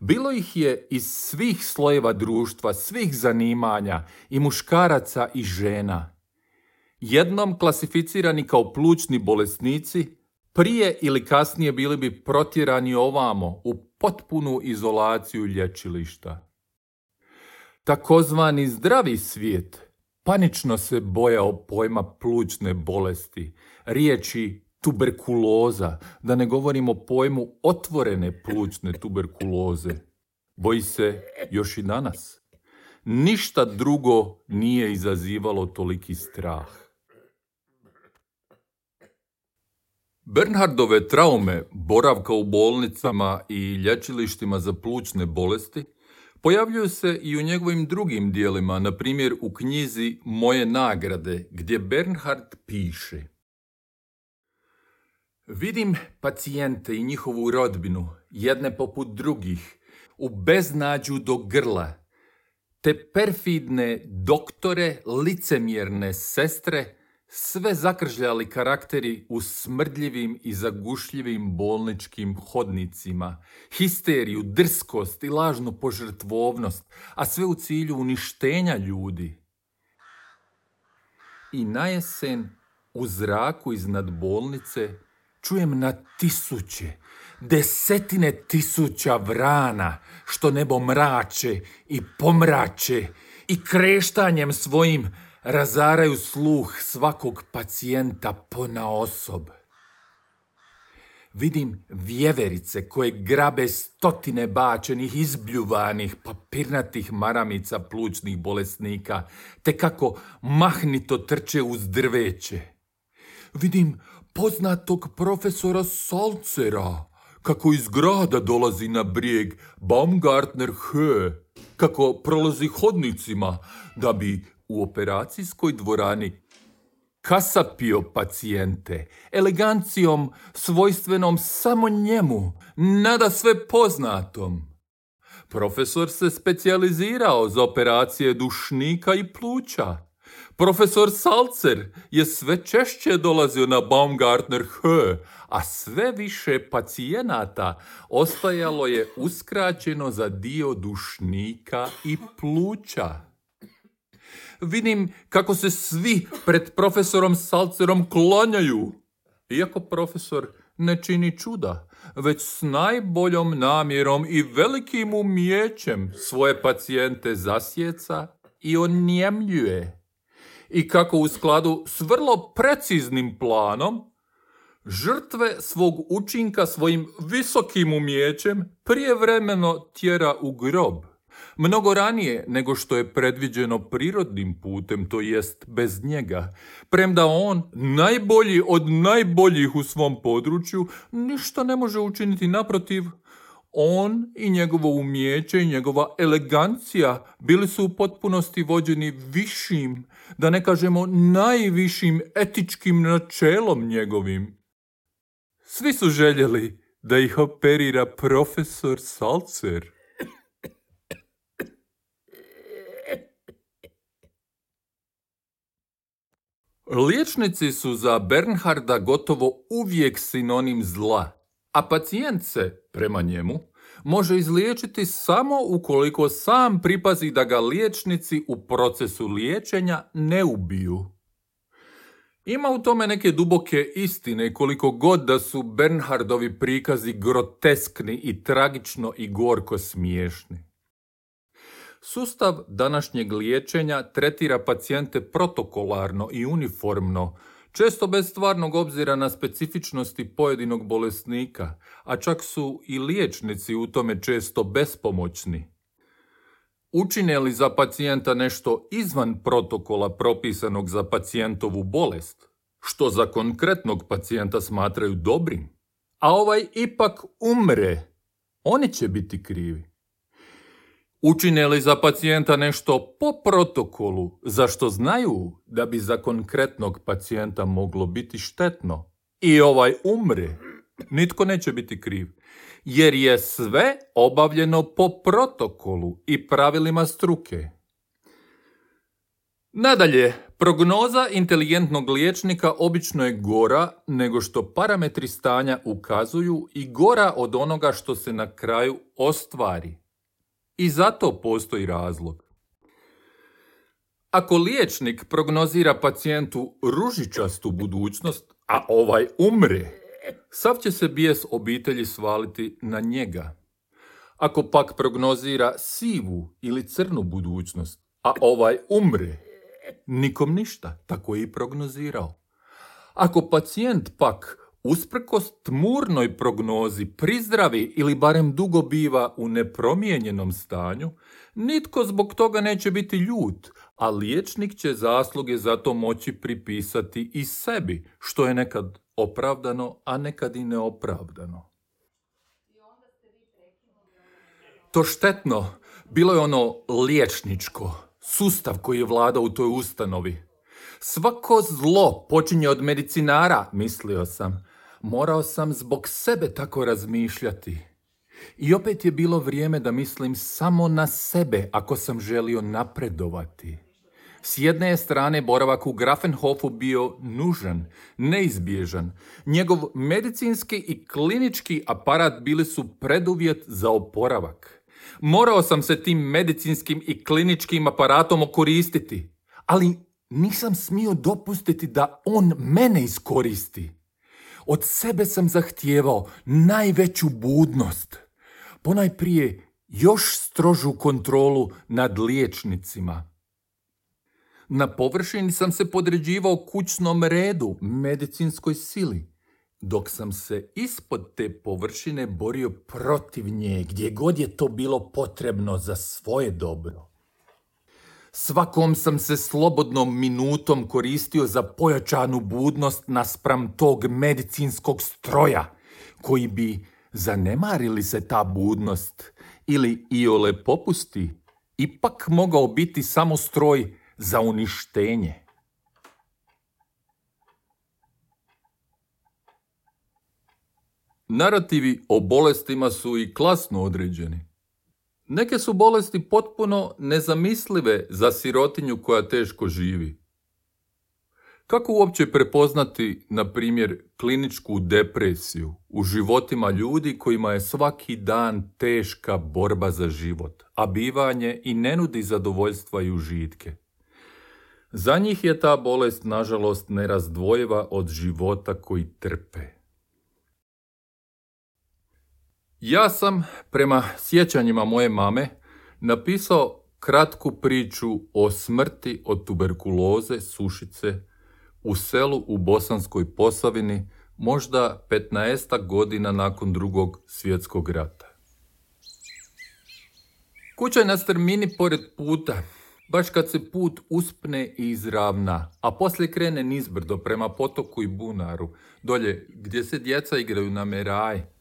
Bilo 0.00 0.32
ih 0.32 0.56
je 0.56 0.86
iz 0.90 1.06
svih 1.06 1.66
slojeva 1.66 2.12
društva, 2.12 2.74
svih 2.74 3.16
zanimanja, 3.16 4.04
i 4.30 4.40
muškaraca 4.40 5.28
i 5.34 5.42
žena. 5.42 6.16
Jednom 7.00 7.58
klasificirani 7.58 8.46
kao 8.46 8.72
plućni 8.72 9.18
bolesnici, 9.18 10.16
prije 10.56 10.98
ili 11.02 11.24
kasnije 11.24 11.72
bili 11.72 11.96
bi 11.96 12.24
protjerani 12.24 12.94
ovamo 12.94 13.60
u 13.64 13.74
potpunu 13.98 14.60
izolaciju 14.62 15.46
lječilišta. 15.46 16.48
Takozvani 17.84 18.68
zdravi 18.68 19.16
svijet 19.16 19.80
panično 20.22 20.78
se 20.78 21.00
bojao 21.00 21.66
pojma 21.66 22.14
plućne 22.14 22.74
bolesti, 22.74 23.54
riječi 23.84 24.64
tuberkuloza, 24.80 25.98
da 26.22 26.34
ne 26.34 26.46
govorimo 26.46 26.94
pojmu 26.94 27.46
otvorene 27.62 28.42
plućne 28.42 28.92
tuberkuloze. 28.92 29.94
Boji 30.56 30.82
se 30.82 31.22
još 31.50 31.78
i 31.78 31.82
danas. 31.82 32.40
Ništa 33.04 33.64
drugo 33.64 34.38
nije 34.48 34.92
izazivalo 34.92 35.66
toliki 35.66 36.14
strah. 36.14 36.85
Bernhardove 40.28 41.08
traume, 41.08 41.62
boravka 41.72 42.32
u 42.32 42.44
bolnicama 42.44 43.40
i 43.48 43.74
lječilištima 43.74 44.58
za 44.58 44.72
plućne 44.72 45.26
bolesti, 45.26 45.84
pojavljuju 46.40 46.88
se 46.88 47.18
i 47.22 47.36
u 47.36 47.42
njegovim 47.42 47.86
drugim 47.86 48.32
dijelima, 48.32 48.78
na 48.78 48.96
primjer 48.96 49.34
u 49.40 49.52
knjizi 49.52 50.18
Moje 50.24 50.66
nagrade, 50.66 51.48
gdje 51.50 51.78
Bernhard 51.78 52.54
piše. 52.66 53.24
Vidim 55.46 55.94
pacijente 56.20 56.96
i 56.96 57.04
njihovu 57.04 57.50
rodbinu, 57.50 58.08
jedne 58.30 58.76
poput 58.76 59.08
drugih, 59.08 59.78
u 60.18 60.28
beznađu 60.28 61.18
do 61.18 61.36
grla, 61.36 61.92
te 62.80 63.10
perfidne 63.12 64.02
doktore, 64.06 64.96
licemjerne 65.24 66.12
sestre, 66.12 66.96
sve 67.28 67.74
zakržljali 67.74 68.50
karakteri 68.50 69.26
u 69.28 69.40
smrdljivim 69.40 70.38
i 70.42 70.54
zagušljivim 70.54 71.56
bolničkim 71.56 72.36
hodnicima, 72.36 73.44
histeriju, 73.72 74.42
drskost 74.42 75.24
i 75.24 75.28
lažnu 75.28 75.72
požrtvovnost, 75.72 76.84
a 77.14 77.24
sve 77.24 77.44
u 77.44 77.54
cilju 77.54 77.96
uništenja 77.96 78.76
ljudi. 78.76 79.42
I 81.52 81.64
na 81.64 81.86
jesen 81.86 82.50
u 82.94 83.06
zraku 83.06 83.72
iznad 83.72 84.10
bolnice 84.10 84.98
čujem 85.40 85.78
na 85.78 85.92
tisuće, 86.18 86.92
desetine 87.40 88.32
tisuća 88.32 89.16
vrana 89.16 89.98
što 90.24 90.50
nebo 90.50 90.80
mrače 90.80 91.60
i 91.86 92.00
pomrače 92.18 93.06
i 93.48 93.64
kreštanjem 93.64 94.52
svojim 94.52 95.08
razaraju 95.46 96.16
sluh 96.16 96.74
svakog 96.80 97.44
pacijenta 97.52 98.32
pona 98.32 98.90
osob. 98.90 99.50
Vidim 101.32 101.84
vjeverice 101.88 102.88
koje 102.88 103.10
grabe 103.10 103.68
stotine 103.68 104.46
bačenih, 104.46 105.16
izbljuvanih, 105.16 106.16
papirnatih 106.24 107.12
maramica 107.12 107.78
plućnih 107.78 108.38
bolesnika, 108.38 109.22
te 109.62 109.76
kako 109.76 110.20
mahnito 110.42 111.18
trče 111.18 111.62
uz 111.62 111.88
drveće. 111.88 112.60
Vidim 113.54 114.00
poznatog 114.32 115.08
profesora 115.16 115.84
Salcera, 115.84 117.04
kako 117.42 117.72
iz 117.72 117.88
grada 117.88 118.40
dolazi 118.40 118.88
na 118.88 119.02
brijeg 119.02 119.54
Baumgartner 119.76 120.70
Höhe, 120.70 121.32
kako 121.76 122.12
prolazi 122.24 122.66
hodnicima, 122.66 123.58
da 123.96 124.12
bi 124.12 124.55
u 124.68 124.82
operacijskoj 124.82 125.72
dvorani 125.72 126.40
kasapio 127.20 128.02
pacijente, 128.02 129.06
elegancijom 129.32 130.32
svojstvenom 130.54 131.38
samo 131.38 131.88
njemu, 131.88 132.52
nada 132.76 133.30
sve 133.30 133.68
poznatom. 133.68 134.62
Profesor 135.48 136.10
se 136.10 136.30
specijalizirao 136.30 137.48
za 137.48 137.62
operacije 137.62 138.34
dušnika 138.34 139.14
i 139.14 139.32
pluća. 139.32 140.06
Profesor 140.56 141.10
Salcer 141.10 141.92
je 142.10 142.24
sve 142.24 142.64
češće 142.64 143.16
dolazio 143.16 143.66
na 143.66 143.80
Baumgartner 143.80 144.66
H, 144.66 144.88
a 145.48 145.64
sve 145.64 146.12
više 146.12 146.68
pacijenata 146.70 147.80
ostajalo 148.08 148.86
je 148.86 149.08
uskraćeno 149.16 150.10
za 150.10 150.28
dio 150.28 150.74
dušnika 150.74 151.88
i 152.04 152.16
pluća. 152.40 153.25
Vidim 154.60 155.08
kako 155.28 155.54
se 155.54 155.70
svi 155.70 156.26
pred 156.46 156.74
profesorom 156.74 157.34
Salcerom 157.34 158.10
klonjaju. 158.10 158.92
Iako 159.50 159.80
profesor 159.80 160.52
ne 160.76 161.02
čini 161.02 161.38
čuda, 161.38 161.88
već 162.16 162.42
s 162.42 162.62
najboljom 162.62 163.58
namjerom 163.58 164.26
i 164.28 164.42
velikim 164.42 165.14
umijećem 165.14 166.12
svoje 166.16 166.62
pacijente 166.62 167.34
zasjeca 167.34 168.26
i 168.60 168.76
onjemljuje. 168.76 170.02
I 170.68 170.88
kako 170.88 171.18
u 171.18 171.28
skladu 171.28 171.84
s 171.86 172.00
vrlo 172.00 172.52
preciznim 172.54 173.38
planom, 173.38 174.12
žrtve 174.86 175.60
svog 175.60 175.94
učinka 176.10 176.66
svojim 176.66 177.06
visokim 177.30 177.92
umijećem 177.92 178.78
prijevremeno 178.84 179.78
tjera 179.78 180.34
u 180.40 180.52
grob 180.52 181.15
mnogo 181.56 181.94
ranije 181.94 182.44
nego 182.48 182.74
što 182.74 182.96
je 182.96 183.12
predviđeno 183.12 183.78
prirodnim 183.78 184.60
putem, 184.60 185.08
to 185.08 185.20
jest 185.20 185.64
bez 185.68 186.04
njega. 186.04 186.54
Premda 186.90 187.26
on, 187.26 187.62
najbolji 187.72 188.62
od 188.68 188.90
najboljih 188.90 189.74
u 189.74 189.82
svom 189.82 190.22
području, 190.22 190.86
ništa 191.12 191.64
ne 191.64 191.76
može 191.76 191.98
učiniti 191.98 192.48
naprotiv. 192.48 193.02
On 193.72 194.32
i 194.36 194.50
njegovo 194.50 194.90
umjeće 194.90 195.62
i 195.62 195.66
njegova 195.66 196.14
elegancija 196.18 197.24
bili 197.38 197.68
su 197.68 197.84
u 197.84 197.88
potpunosti 197.88 198.62
vođeni 198.62 199.10
višim, 199.10 200.06
da 200.38 200.50
ne 200.50 200.64
kažemo 200.64 201.06
najvišim 201.06 202.20
etičkim 202.34 203.02
načelom 203.02 203.88
njegovim. 203.88 204.58
Svi 205.64 205.92
su 205.92 206.10
željeli 206.10 206.78
da 207.02 207.18
ih 207.18 207.38
operira 207.38 208.06
profesor 208.06 209.00
Salcer. 209.00 209.95
Liječnici 216.90 217.72
su 217.72 217.94
za 217.94 218.18
Bernharda 218.18 218.98
gotovo 218.98 219.52
uvijek 219.70 220.18
sinonim 220.18 220.84
zla, 220.84 221.30
a 221.72 221.82
pacijent 221.82 222.42
se, 222.42 222.82
prema 222.92 223.22
njemu, 223.22 223.60
može 224.04 224.38
izliječiti 224.38 225.06
samo 225.06 225.58
ukoliko 225.68 226.28
sam 226.28 226.82
pripazi 226.82 227.30
da 227.30 227.44
ga 227.44 227.60
liječnici 227.60 228.44
u 228.48 228.66
procesu 228.66 229.28
liječenja 229.28 230.02
ne 230.14 230.44
ubiju. 230.44 231.06
Ima 232.44 232.70
u 232.70 232.82
tome 232.82 233.06
neke 233.06 233.32
duboke 233.32 233.92
istine 233.94 234.54
koliko 234.54 234.90
god 234.90 235.24
da 235.24 235.38
su 235.38 235.62
Bernhardovi 235.62 236.58
prikazi 236.58 237.12
groteskni 237.12 238.20
i 238.22 238.42
tragično 238.42 239.12
i 239.16 239.28
gorko 239.28 239.78
smiješni. 239.78 240.58
Sustav 242.08 242.54
današnjeg 242.68 243.32
liječenja 243.32 244.02
tretira 244.02 244.58
pacijente 244.58 245.20
protokolarno 245.20 246.28
i 246.32 246.46
uniformno, 246.46 247.36
često 247.72 248.06
bez 248.06 248.28
stvarnog 248.28 248.74
obzira 248.74 249.16
na 249.16 249.30
specifičnosti 249.30 250.36
pojedinog 250.36 250.86
bolesnika, 250.86 251.74
a 252.04 252.16
čak 252.16 252.42
su 252.42 252.82
i 252.86 252.98
liječnici 252.98 253.74
u 253.74 253.86
tome 253.86 254.22
često 254.22 254.64
bespomoćni. 254.64 255.72
Učine 256.92 257.38
li 257.38 257.52
za 257.52 257.70
pacijenta 257.70 258.34
nešto 258.34 258.88
izvan 258.90 259.42
protokola 259.42 260.16
propisanog 260.16 260.90
za 260.90 261.04
pacijentovu 261.04 261.84
bolest, 261.84 262.48
što 262.80 263.10
za 263.10 263.26
konkretnog 263.26 264.08
pacijenta 264.08 264.60
smatraju 264.60 265.14
dobrim, 265.14 265.68
a 266.18 266.34
ovaj 266.34 266.66
ipak 266.74 267.24
umre, 267.40 268.02
oni 268.64 268.92
će 268.92 269.08
biti 269.08 269.42
krivi. 269.42 269.95
Učine 271.28 271.66
li 271.66 271.80
za 271.80 271.96
pacijenta 271.96 272.56
nešto 272.56 273.16
po 273.20 273.32
protokolu, 273.44 274.38
zašto 274.42 274.88
znaju 274.88 275.52
da 275.66 275.86
bi 275.86 275.98
za 275.98 276.16
konkretnog 276.16 277.00
pacijenta 277.04 277.64
moglo 277.64 278.06
biti 278.06 278.38
štetno 278.38 279.10
i 279.40 279.60
ovaj 279.60 279.94
umre, 280.04 280.48
nitko 281.10 281.44
neće 281.44 281.72
biti 281.72 282.00
kriv, 282.00 282.28
jer 282.84 283.14
je 283.14 283.38
sve 283.38 283.96
obavljeno 284.14 284.82
po 284.82 285.08
protokolu 285.24 286.18
i 286.26 286.46
pravilima 286.46 287.06
struke. 287.06 287.68
Nadalje, 289.72 290.34
prognoza 290.58 291.28
inteligentnog 291.30 292.10
liječnika 292.10 292.72
obično 292.78 293.26
je 293.26 293.32
gora 293.32 293.92
nego 294.06 294.40
što 294.40 294.74
parametri 294.74 295.28
stanja 295.28 295.78
ukazuju 295.84 296.68
i 296.74 296.92
gora 296.92 297.32
od 297.36 297.54
onoga 297.54 297.92
što 297.92 298.14
se 298.14 298.32
na 298.32 298.50
kraju 298.50 298.98
ostvari. 299.16 300.05
I 300.76 300.90
zato 300.90 301.40
postoji 301.40 301.86
razlog. 301.86 302.44
Ako 304.30 304.56
liječnik 304.56 305.24
prognozira 305.28 306.00
pacijentu 306.00 306.78
ružičastu 306.82 307.70
budućnost, 307.70 308.52
a 308.68 308.84
ovaj 308.88 309.26
umre, 309.38 309.90
sav 310.50 310.76
će 310.76 310.90
se 310.90 311.08
bijes 311.08 311.44
obitelji 311.50 312.06
svaliti 312.06 312.78
na 312.82 313.00
njega. 313.00 313.56
Ako 314.36 314.70
pak 314.70 314.92
prognozira 314.96 315.78
sivu 315.78 316.56
ili 316.60 316.88
crnu 316.88 317.22
budućnost, 317.22 318.00
a 318.22 318.32
ovaj 318.40 318.78
umre, 318.88 319.38
nikom 320.06 320.54
ništa, 320.54 320.98
tako 321.06 321.34
je 321.34 321.42
i 321.42 321.52
prognozirao. 321.52 322.40
Ako 323.14 323.48
pacijent 323.50 324.10
pak 324.18 324.65
usprkos 324.86 325.52
tmurnoj 325.62 326.36
prognozi 326.36 327.06
prizdravi 327.06 327.94
ili 327.96 328.14
barem 328.14 328.54
dugo 328.54 328.82
biva 328.82 329.34
u 329.36 329.48
nepromijenjenom 329.48 330.52
stanju, 330.52 331.10
nitko 331.54 332.04
zbog 332.04 332.34
toga 332.34 332.60
neće 332.60 332.90
biti 332.90 333.16
ljut, 333.16 333.70
a 333.96 334.10
liječnik 334.10 334.74
će 334.74 334.94
zasluge 334.94 335.56
za 335.56 335.76
to 335.76 335.94
moći 335.94 336.32
pripisati 336.32 337.30
i 337.34 337.44
sebi, 337.44 338.08
što 338.18 338.46
je 338.46 338.54
nekad 338.54 338.98
opravdano, 339.16 339.96
a 340.04 340.18
nekad 340.18 340.56
i 340.56 340.64
neopravdano. 340.64 341.70
To 344.90 345.04
štetno 345.04 345.66
bilo 346.10 346.32
je 346.32 346.40
ono 346.40 346.74
liječničko, 347.06 347.94
sustav 348.20 348.78
koji 348.82 348.98
je 348.98 349.04
vladao 349.04 349.42
u 349.42 349.50
toj 349.50 349.68
ustanovi. 349.78 350.42
Svako 351.00 351.62
zlo 351.62 352.26
počinje 352.28 352.68
od 352.68 352.82
medicinara, 352.82 353.70
mislio 353.72 354.26
sam, 354.26 354.66
Morao 355.08 355.42
sam 355.42 355.72
zbog 355.72 356.08
sebe 356.08 356.54
tako 356.54 356.84
razmišljati. 356.84 357.78
I 358.56 358.74
opet 358.74 359.04
je 359.04 359.10
bilo 359.10 359.38
vrijeme 359.38 359.80
da 359.80 359.90
mislim 359.90 360.34
samo 360.34 360.88
na 360.88 361.06
sebe 361.06 361.68
ako 361.72 361.96
sam 361.96 362.20
želio 362.20 362.60
napredovati. 362.60 363.78
S 364.42 364.58
jedne 364.58 364.88
je 364.88 364.96
strane 364.96 365.42
boravak 365.42 365.86
u 365.86 365.92
Grafenhofu 365.92 366.70
bio 366.70 367.16
nužan, 367.22 367.84
neizbježan. 368.16 369.12
Njegov 369.46 369.78
medicinski 369.94 370.76
i 370.76 371.06
klinički 371.06 371.82
aparat 371.86 372.42
bili 372.42 372.64
su 372.64 372.98
preduvjet 373.00 373.64
za 373.66 373.90
oporavak. 373.90 374.82
Morao 375.20 375.62
sam 375.62 375.82
se 375.82 376.02
tim 376.02 376.18
medicinskim 376.18 377.02
i 377.06 377.24
kliničkim 377.24 377.86
aparatom 377.86 378.42
okoristiti, 378.42 379.30
ali 379.66 379.98
nisam 380.30 380.74
smio 380.74 381.14
dopustiti 381.14 381.86
da 381.86 382.22
on 382.24 382.52
mene 382.58 383.04
iskoristi. 383.04 383.96
Od 384.66 384.84
sebe 384.84 385.24
sam 385.24 385.48
zahtijevao 385.48 386.26
najveću 386.44 387.28
budnost, 387.28 388.16
ponajprije 388.82 389.66
još 389.88 390.38
strožu 390.38 390.92
kontrolu 390.92 391.70
nad 391.88 392.18
liječnicima. 392.18 393.30
Na 394.68 394.96
površini 394.96 395.52
sam 395.52 395.72
se 395.72 395.90
podređivao 395.90 396.56
kućnom 396.56 397.24
redu, 397.24 397.76
medicinskoj 397.80 398.74
sili, 398.74 399.32
dok 399.80 400.10
sam 400.10 400.32
se 400.32 400.68
ispod 400.74 401.34
te 401.34 401.62
površine 401.62 402.26
borio 402.26 402.70
protiv 402.70 403.48
nje, 403.48 403.84
gdje 403.88 404.10
god 404.10 404.38
je 404.38 404.56
to 404.56 404.68
bilo 404.68 405.10
potrebno 405.12 405.78
za 405.78 405.96
svoje 405.96 406.50
dobro. 406.50 407.15
Svakom 408.38 408.94
sam 408.94 409.18
se 409.18 409.36
slobodnom 409.36 410.18
minutom 410.18 410.88
koristio 410.88 411.46
za 411.46 411.62
pojačanu 411.62 412.40
budnost 412.40 413.04
naspram 413.06 413.72
tog 413.76 414.04
medicinskog 414.08 415.02
stroja, 415.02 415.74
koji 416.22 416.48
bi, 416.48 416.86
zanemarili 417.12 418.02
se 418.02 418.28
ta 418.28 418.44
budnost, 418.44 419.32
ili 419.66 420.06
iole 420.10 420.64
popusti, 420.64 421.30
ipak 421.76 422.28
mogao 422.28 422.66
biti 422.68 423.02
samo 423.02 423.36
stroj 423.36 423.94
za 424.16 424.40
uništenje. 424.40 425.34
Narativi 431.28 432.04
o 432.08 432.20
bolestima 432.20 432.90
su 432.90 433.18
i 433.18 433.34
klasno 433.34 433.82
određeni. 433.82 434.45
Neke 435.28 435.58
su 435.58 435.72
bolesti 435.72 436.28
potpuno 436.28 436.94
nezamislive 436.98 438.06
za 438.10 438.32
sirotinju 438.32 439.02
koja 439.02 439.28
teško 439.28 439.68
živi. 439.68 440.26
Kako 441.66 441.92
uopće 441.92 442.32
prepoznati, 442.32 443.26
na 443.30 443.52
primjer, 443.52 444.02
kliničku 444.16 444.80
depresiju 444.80 445.74
u 445.88 446.04
životima 446.04 446.70
ljudi 446.70 447.18
kojima 447.18 447.52
je 447.52 447.60
svaki 447.60 448.16
dan 448.16 448.70
teška 448.78 449.38
borba 449.38 449.90
za 449.90 450.08
život, 450.08 450.62
a 450.74 450.86
bivanje 450.86 451.60
i 451.64 451.74
ne 451.74 451.96
nudi 451.96 452.22
zadovoljstva 452.22 453.02
i 453.02 453.10
užitke? 453.10 453.76
Za 454.92 455.18
njih 455.18 455.44
je 455.44 455.60
ta 455.60 455.76
bolest, 455.76 456.24
nažalost, 456.24 456.88
nerazdvojiva 456.88 457.88
od 457.90 458.08
života 458.08 458.74
koji 458.74 459.06
trpe. 459.18 459.75
Ja 462.80 463.10
sam, 463.10 463.46
prema 463.70 464.04
sjećanjima 464.18 464.84
moje 464.84 465.08
mame, 465.08 465.48
napisao 466.00 466.82
kratku 467.00 467.60
priču 467.60 468.20
o 468.32 468.50
smrti 468.50 469.22
od 469.24 469.46
tuberkuloze, 469.46 470.40
sušice, 470.40 471.14
u 471.82 471.94
selu 471.94 472.44
u 472.46 472.58
Bosanskoj 472.58 473.34
Posavini, 473.34 474.08
možda 474.36 475.06
15 475.10 475.86
godina 475.86 476.32
nakon 476.32 476.72
drugog 476.72 477.20
svjetskog 477.26 477.90
rata. 477.90 478.26
Kuća 480.76 481.00
je 481.00 481.06
na 481.06 481.16
strmini 481.16 481.76
pored 481.78 482.00
puta, 482.16 482.62
baš 483.08 483.30
kad 483.30 483.50
se 483.50 483.70
put 483.70 484.00
uspne 484.10 484.74
i 484.78 484.90
izravna, 484.90 485.70
a 485.80 485.90
poslije 485.90 486.30
krene 486.30 486.62
nizbrdo 486.62 487.18
prema 487.18 487.48
potoku 487.48 488.02
i 488.02 488.06
bunaru, 488.06 488.74
dolje 489.02 489.46
gdje 489.48 489.84
se 489.84 489.98
djeca 489.98 490.38
igraju 490.38 490.70
na 490.70 490.84
meraj. 490.84 491.55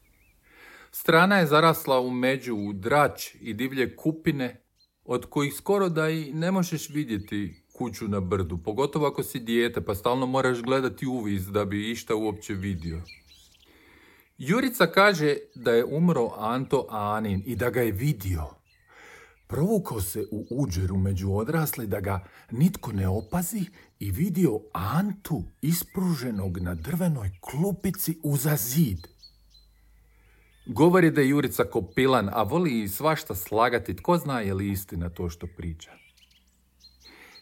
Strana 0.97 1.37
je 1.37 1.45
zarasla 1.45 1.99
u 1.99 2.09
među, 2.09 2.55
u 2.55 2.73
drač 2.73 3.35
i 3.41 3.53
divlje 3.53 3.95
kupine, 3.95 4.61
od 5.03 5.25
kojih 5.25 5.53
skoro 5.53 5.89
da 5.89 6.09
i 6.09 6.33
ne 6.33 6.51
možeš 6.51 6.89
vidjeti 6.89 7.63
kuću 7.73 8.07
na 8.07 8.19
brdu, 8.19 8.57
pogotovo 8.57 9.07
ako 9.07 9.23
si 9.23 9.39
dijete 9.39 9.81
pa 9.81 9.95
stalno 9.95 10.25
moraš 10.25 10.61
gledati 10.61 11.05
uviz 11.05 11.47
da 11.51 11.65
bi 11.65 11.91
išta 11.91 12.15
uopće 12.15 12.53
vidio. 12.53 13.01
Jurica 14.37 14.87
kaže 14.87 15.35
da 15.55 15.71
je 15.71 15.85
umro 15.85 16.29
Anto 16.37 16.87
Anin 16.89 17.43
i 17.45 17.55
da 17.55 17.69
ga 17.69 17.81
je 17.81 17.91
vidio. 17.91 18.43
Provukao 19.47 20.01
se 20.01 20.25
u 20.31 20.47
uđeru 20.51 20.97
među 20.97 21.31
odrasli 21.33 21.87
da 21.87 21.99
ga 21.99 22.27
nitko 22.51 22.91
ne 22.91 23.07
opazi 23.07 23.65
i 23.99 24.11
vidio 24.11 24.59
Antu 24.73 25.43
ispruženog 25.61 26.57
na 26.57 26.75
drvenoj 26.75 27.31
klupici 27.41 28.19
uza 28.23 28.55
zid. 28.55 29.14
Govori 30.65 31.11
da 31.11 31.21
je 31.21 31.29
Jurica 31.29 31.63
kopilan, 31.63 32.29
a 32.33 32.43
voli 32.43 32.81
i 32.81 32.87
svašta 32.87 33.35
slagati, 33.35 33.95
tko 33.95 34.17
zna 34.17 34.39
je 34.39 34.53
li 34.53 34.71
istina 34.71 35.09
to 35.09 35.29
što 35.29 35.47
priča. 35.57 35.91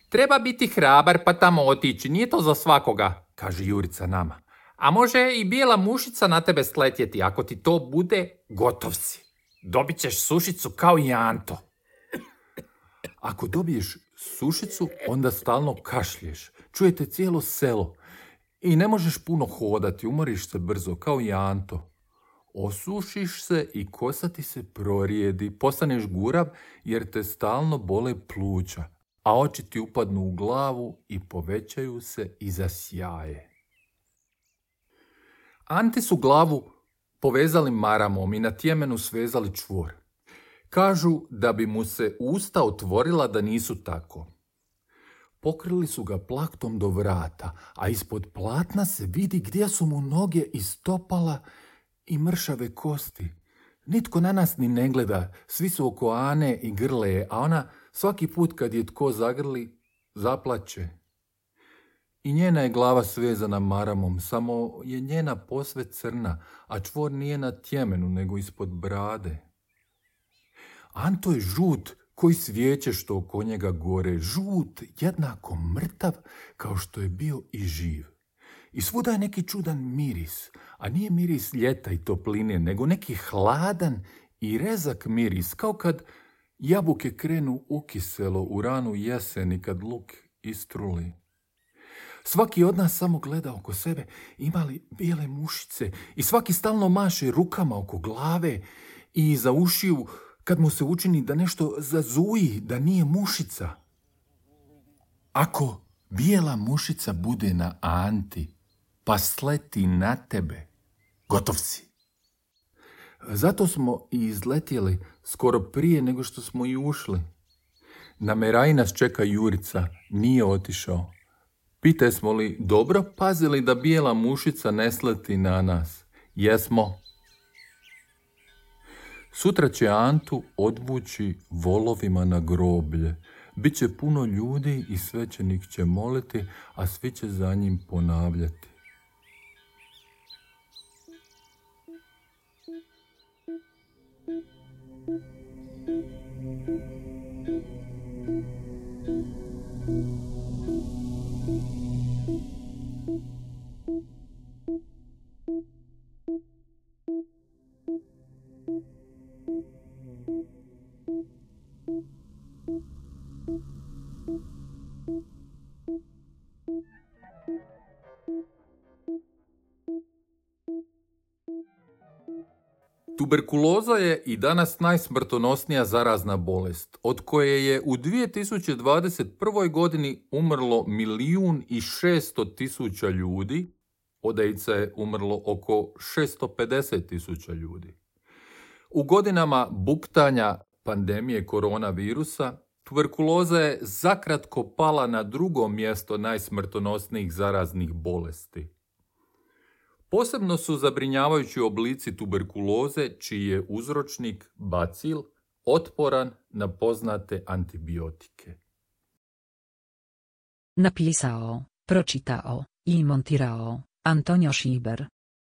Treba 0.10 0.40
biti 0.40 0.68
hrabar 0.68 1.20
pa 1.26 1.34
tamo 1.34 1.62
otići, 1.62 2.10
nije 2.10 2.30
to 2.30 2.42
za 2.42 2.56
svakoga, 2.56 3.28
kaže 3.36 3.66
Jurica 3.66 4.08
nama. 4.08 4.42
A 4.76 4.92
može 4.92 5.34
i 5.36 5.46
bijela 5.46 5.78
mušica 5.78 6.28
na 6.28 6.42
tebe 6.42 6.64
sletjeti, 6.64 7.24
ako 7.24 7.44
ti 7.44 7.56
to 7.64 7.80
bude, 7.92 8.30
gotov 8.50 8.92
si. 8.92 9.24
Dobit 9.64 9.98
ćeš 9.98 10.20
sušicu 10.20 10.70
kao 10.70 11.00
i 11.00 11.14
Anto. 11.14 11.58
Ako 13.20 13.48
dobiješ 13.48 13.98
sušicu, 14.18 14.90
onda 15.08 15.32
stalno 15.32 15.76
kašlješ. 15.84 16.52
Čujete 16.72 17.06
cijelo 17.06 17.42
selo. 17.42 17.96
I 18.62 18.76
ne 18.76 18.88
možeš 18.88 19.26
puno 19.26 19.46
hodati, 19.46 20.08
umoriš 20.08 20.50
se 20.50 20.60
brzo, 20.60 20.96
kao 20.96 21.22
i 21.22 21.34
Anto. 21.34 21.93
Osušiš 22.54 23.44
se 23.44 23.70
i 23.74 23.92
kosa 23.92 24.30
ti 24.30 24.44
se 24.44 24.63
prorijedi, 24.63 25.60
postaneš 25.60 26.08
gurav 26.08 26.48
jer 26.84 27.12
te 27.12 27.24
stalno 27.24 27.78
bole 27.78 28.28
pluća 28.28 28.94
a 29.24 29.39
oči 29.39 29.63
ti 29.63 29.80
upadnu 29.80 30.22
u 30.22 30.32
glavu 30.32 30.98
i 31.08 31.20
povećaju 31.20 32.02
se 32.02 32.36
i 32.39 32.52
zasjaje. 32.52 33.50
Anti 35.66 36.02
su 36.02 36.18
glavu 36.18 36.72
povezali 37.20 37.72
maramom 37.72 38.34
i 38.34 38.39
na 38.39 38.52
tjemenu 38.52 38.98
svezali 38.98 39.56
čvor. 39.56 39.94
Kažu 40.70 41.22
da 41.30 41.54
bi 41.54 41.66
mu 41.66 41.86
se 41.86 42.18
usta 42.20 42.63
otvorila 42.63 43.28
da 43.28 43.42
nisu 43.42 43.84
tako. 43.84 44.28
Pokrili 45.39 45.88
su 45.88 46.04
ga 46.04 46.18
plaktom 46.18 46.80
do 46.80 46.88
vrata, 46.88 47.58
a 47.76 47.89
ispod 47.89 48.28
platna 48.34 48.86
se 48.86 49.06
vidi 49.06 49.39
gdje 49.39 49.70
su 49.70 49.86
mu 49.86 50.02
noge 50.02 50.44
istopala 50.54 51.44
i 52.06 52.18
mršave 52.18 52.76
kosti. 52.76 53.34
Nitko 53.86 54.20
na 54.20 54.32
nas 54.32 54.58
ni 54.58 54.68
ne 54.68 54.89
gleda, 54.89 55.34
svi 55.48 55.70
su 55.70 55.88
oko 55.88 56.12
Ane 56.12 56.56
i 56.56 56.72
grle 56.72 57.28
a 57.30 57.39
ona 57.39 57.70
Svaki 57.96 58.28
put 58.28 58.54
kad 58.56 58.74
je 58.74 58.86
tko 58.86 59.12
zagrli, 59.12 59.80
zaplaće. 60.16 60.89
I 62.24 62.34
njena 62.34 62.62
je 62.62 62.70
glava 62.70 63.04
svezana 63.04 63.60
maramom, 63.60 64.20
samo 64.20 64.82
je 64.86 65.00
njena 65.00 65.36
posve 65.36 65.84
crna, 65.84 66.44
a 66.68 66.80
čvor 66.80 67.12
nije 67.12 67.38
na 67.38 67.52
tjemenu, 67.52 68.10
nego 68.10 68.38
ispod 68.38 68.70
brade. 68.70 69.38
Anto 70.94 71.32
je 71.32 71.39
žut 71.39 71.96
koji 72.16 72.34
svijeće 72.34 72.94
što 72.94 73.18
oko 73.18 73.44
njega 73.44 73.72
gore, 73.72 74.20
žut 74.20 74.82
jednako 75.00 75.56
mrtav 75.56 76.13
kao 76.58 76.78
što 76.78 77.02
je 77.02 77.10
bio 77.10 77.42
i 77.52 77.60
živ. 77.60 78.12
I 78.74 78.82
svuda 78.82 79.12
je 79.12 79.18
neki 79.18 79.44
čudan 79.44 79.96
miris, 79.96 80.50
a 80.78 80.90
nije 80.90 81.10
miris 81.10 81.54
ljeta 81.54 81.92
i 81.92 81.98
topline, 81.98 82.60
nego 82.60 82.86
neki 82.86 83.16
hladan 83.16 84.04
i 84.40 84.58
rezak 84.58 85.06
miris, 85.06 85.54
kao 85.54 85.74
kad 85.74 86.04
Jabuke 86.60 87.18
krenu 87.18 87.64
ukiselo 87.70 88.42
u 88.42 88.62
ranu 88.62 88.96
jeseni 88.96 89.62
kad 89.62 89.84
luk 89.84 90.12
istruli. 90.42 91.14
Svaki 92.24 92.64
od 92.64 92.78
nas 92.78 92.98
samo 92.98 93.20
gleda 93.20 93.54
oko 93.54 93.74
sebe, 93.74 94.06
imali 94.38 94.88
bijele 94.98 95.28
mušice 95.28 95.92
i 96.16 96.24
svaki 96.24 96.54
stalno 96.54 96.90
maše 96.90 97.32
rukama 97.32 97.78
oko 97.78 97.98
glave 97.98 98.62
i 99.14 99.38
za 99.38 99.52
ušiju 99.52 100.06
kad 100.44 100.60
mu 100.60 100.70
se 100.70 100.84
učini 100.84 101.22
da 101.22 101.36
nešto 101.36 101.76
zazuji, 101.78 102.60
da 102.62 102.80
nije 102.80 103.06
mušica. 103.06 103.70
Ako 105.34 105.82
bijela 106.10 106.56
mušica 106.56 107.14
bude 107.14 107.54
na 107.54 107.78
Anti, 107.82 108.53
pa 109.04 109.18
sleti 109.18 109.88
na 109.88 110.16
tebe, 110.16 110.68
gotov 111.30 111.56
si. 111.56 111.94
Zato 113.28 113.68
smo 113.68 114.08
i 114.12 114.26
izletjeli 114.26 115.00
skoro 115.24 115.60
prije 115.60 116.02
nego 116.02 116.24
što 116.24 116.42
smo 116.42 116.66
i 116.66 116.78
ušli. 116.78 117.20
Na 118.20 118.36
Meraji 118.36 118.74
nas 118.74 118.94
čeka 118.94 119.24
Jurica, 119.24 119.88
nije 120.10 120.46
otišao. 120.46 121.12
Pitaj 121.80 122.12
smo 122.12 122.34
li 122.34 122.58
dobro 122.60 123.04
pazili 123.18 123.62
da 123.62 123.76
bijela 123.76 124.13
mušica 124.13 124.72
ne 124.72 124.92
sleti 124.92 125.38
na 125.38 125.62
nas. 125.62 126.04
Jesmo. 126.36 127.00
Sutra 129.34 129.70
će 129.70 129.88
Antu 129.88 130.44
odvući 130.58 131.36
volovima 131.50 132.26
na 132.26 132.39
groblje. 132.39 133.16
Biće 133.56 133.98
puno 133.98 134.26
ljudi 134.26 134.86
i 134.89 134.98
svećenik 134.98 135.68
će 135.68 135.86
moliti, 135.86 136.44
a 136.76 136.88
svi 136.88 137.12
će 137.12 137.28
za 137.28 137.56
njim 137.56 137.80
ponavljati. 137.89 138.73
Tuberkuloza 173.34 173.93
je 173.93 174.24
i 174.26 174.38
danas 174.38 174.80
najsmrtonosnija 174.80 175.86
zarazna 175.86 176.38
bolest, 176.38 176.98
od 177.04 177.22
koje 177.26 177.65
je 177.65 177.82
u 177.86 177.98
2021. 177.98 179.72
godini 179.72 180.28
umrlo 180.32 180.86
milijun 180.88 181.63
i 181.69 181.82
šesto 181.82 182.46
tisuća 182.46 183.10
ljudi, 183.10 183.74
od 184.22 184.39
AIDS 184.39 184.67
je 184.67 184.93
umrlo 184.96 185.41
oko 185.46 185.93
650 186.17 187.08
tisuća 187.08 187.54
ljudi. 187.54 187.96
U 188.89 189.04
godinama 189.04 189.67
buktanja 189.72 190.60
pandemije 190.84 191.46
koronavirusa, 191.46 192.58
tuberkuloza 192.84 193.60
je 193.60 193.80
zakratko 193.82 194.74
pala 194.78 195.08
na 195.08 195.24
drugo 195.24 195.67
mjesto 195.67 196.17
najsmrtonosnijih 196.17 197.34
zaraznih 197.34 197.93
bolesti. 197.93 198.83
Posebno 200.15 200.58
su 200.58 200.78
zabrinjavajući 200.78 201.60
oblici 201.60 202.15
tuberkuloze 202.15 203.10
čiji 203.19 203.47
je 203.47 203.65
uzročnik 203.69 204.45
bacil 204.56 205.17
otporan 205.65 206.32
na 206.49 206.67
poznate 206.67 207.43
antibiotike. 207.47 208.56
Napisao, 210.76 211.63
pročitao 211.88 212.63
i 212.86 213.04
montirao 213.04 213.82
Antonio 214.04 214.54
Schieber 214.54 215.06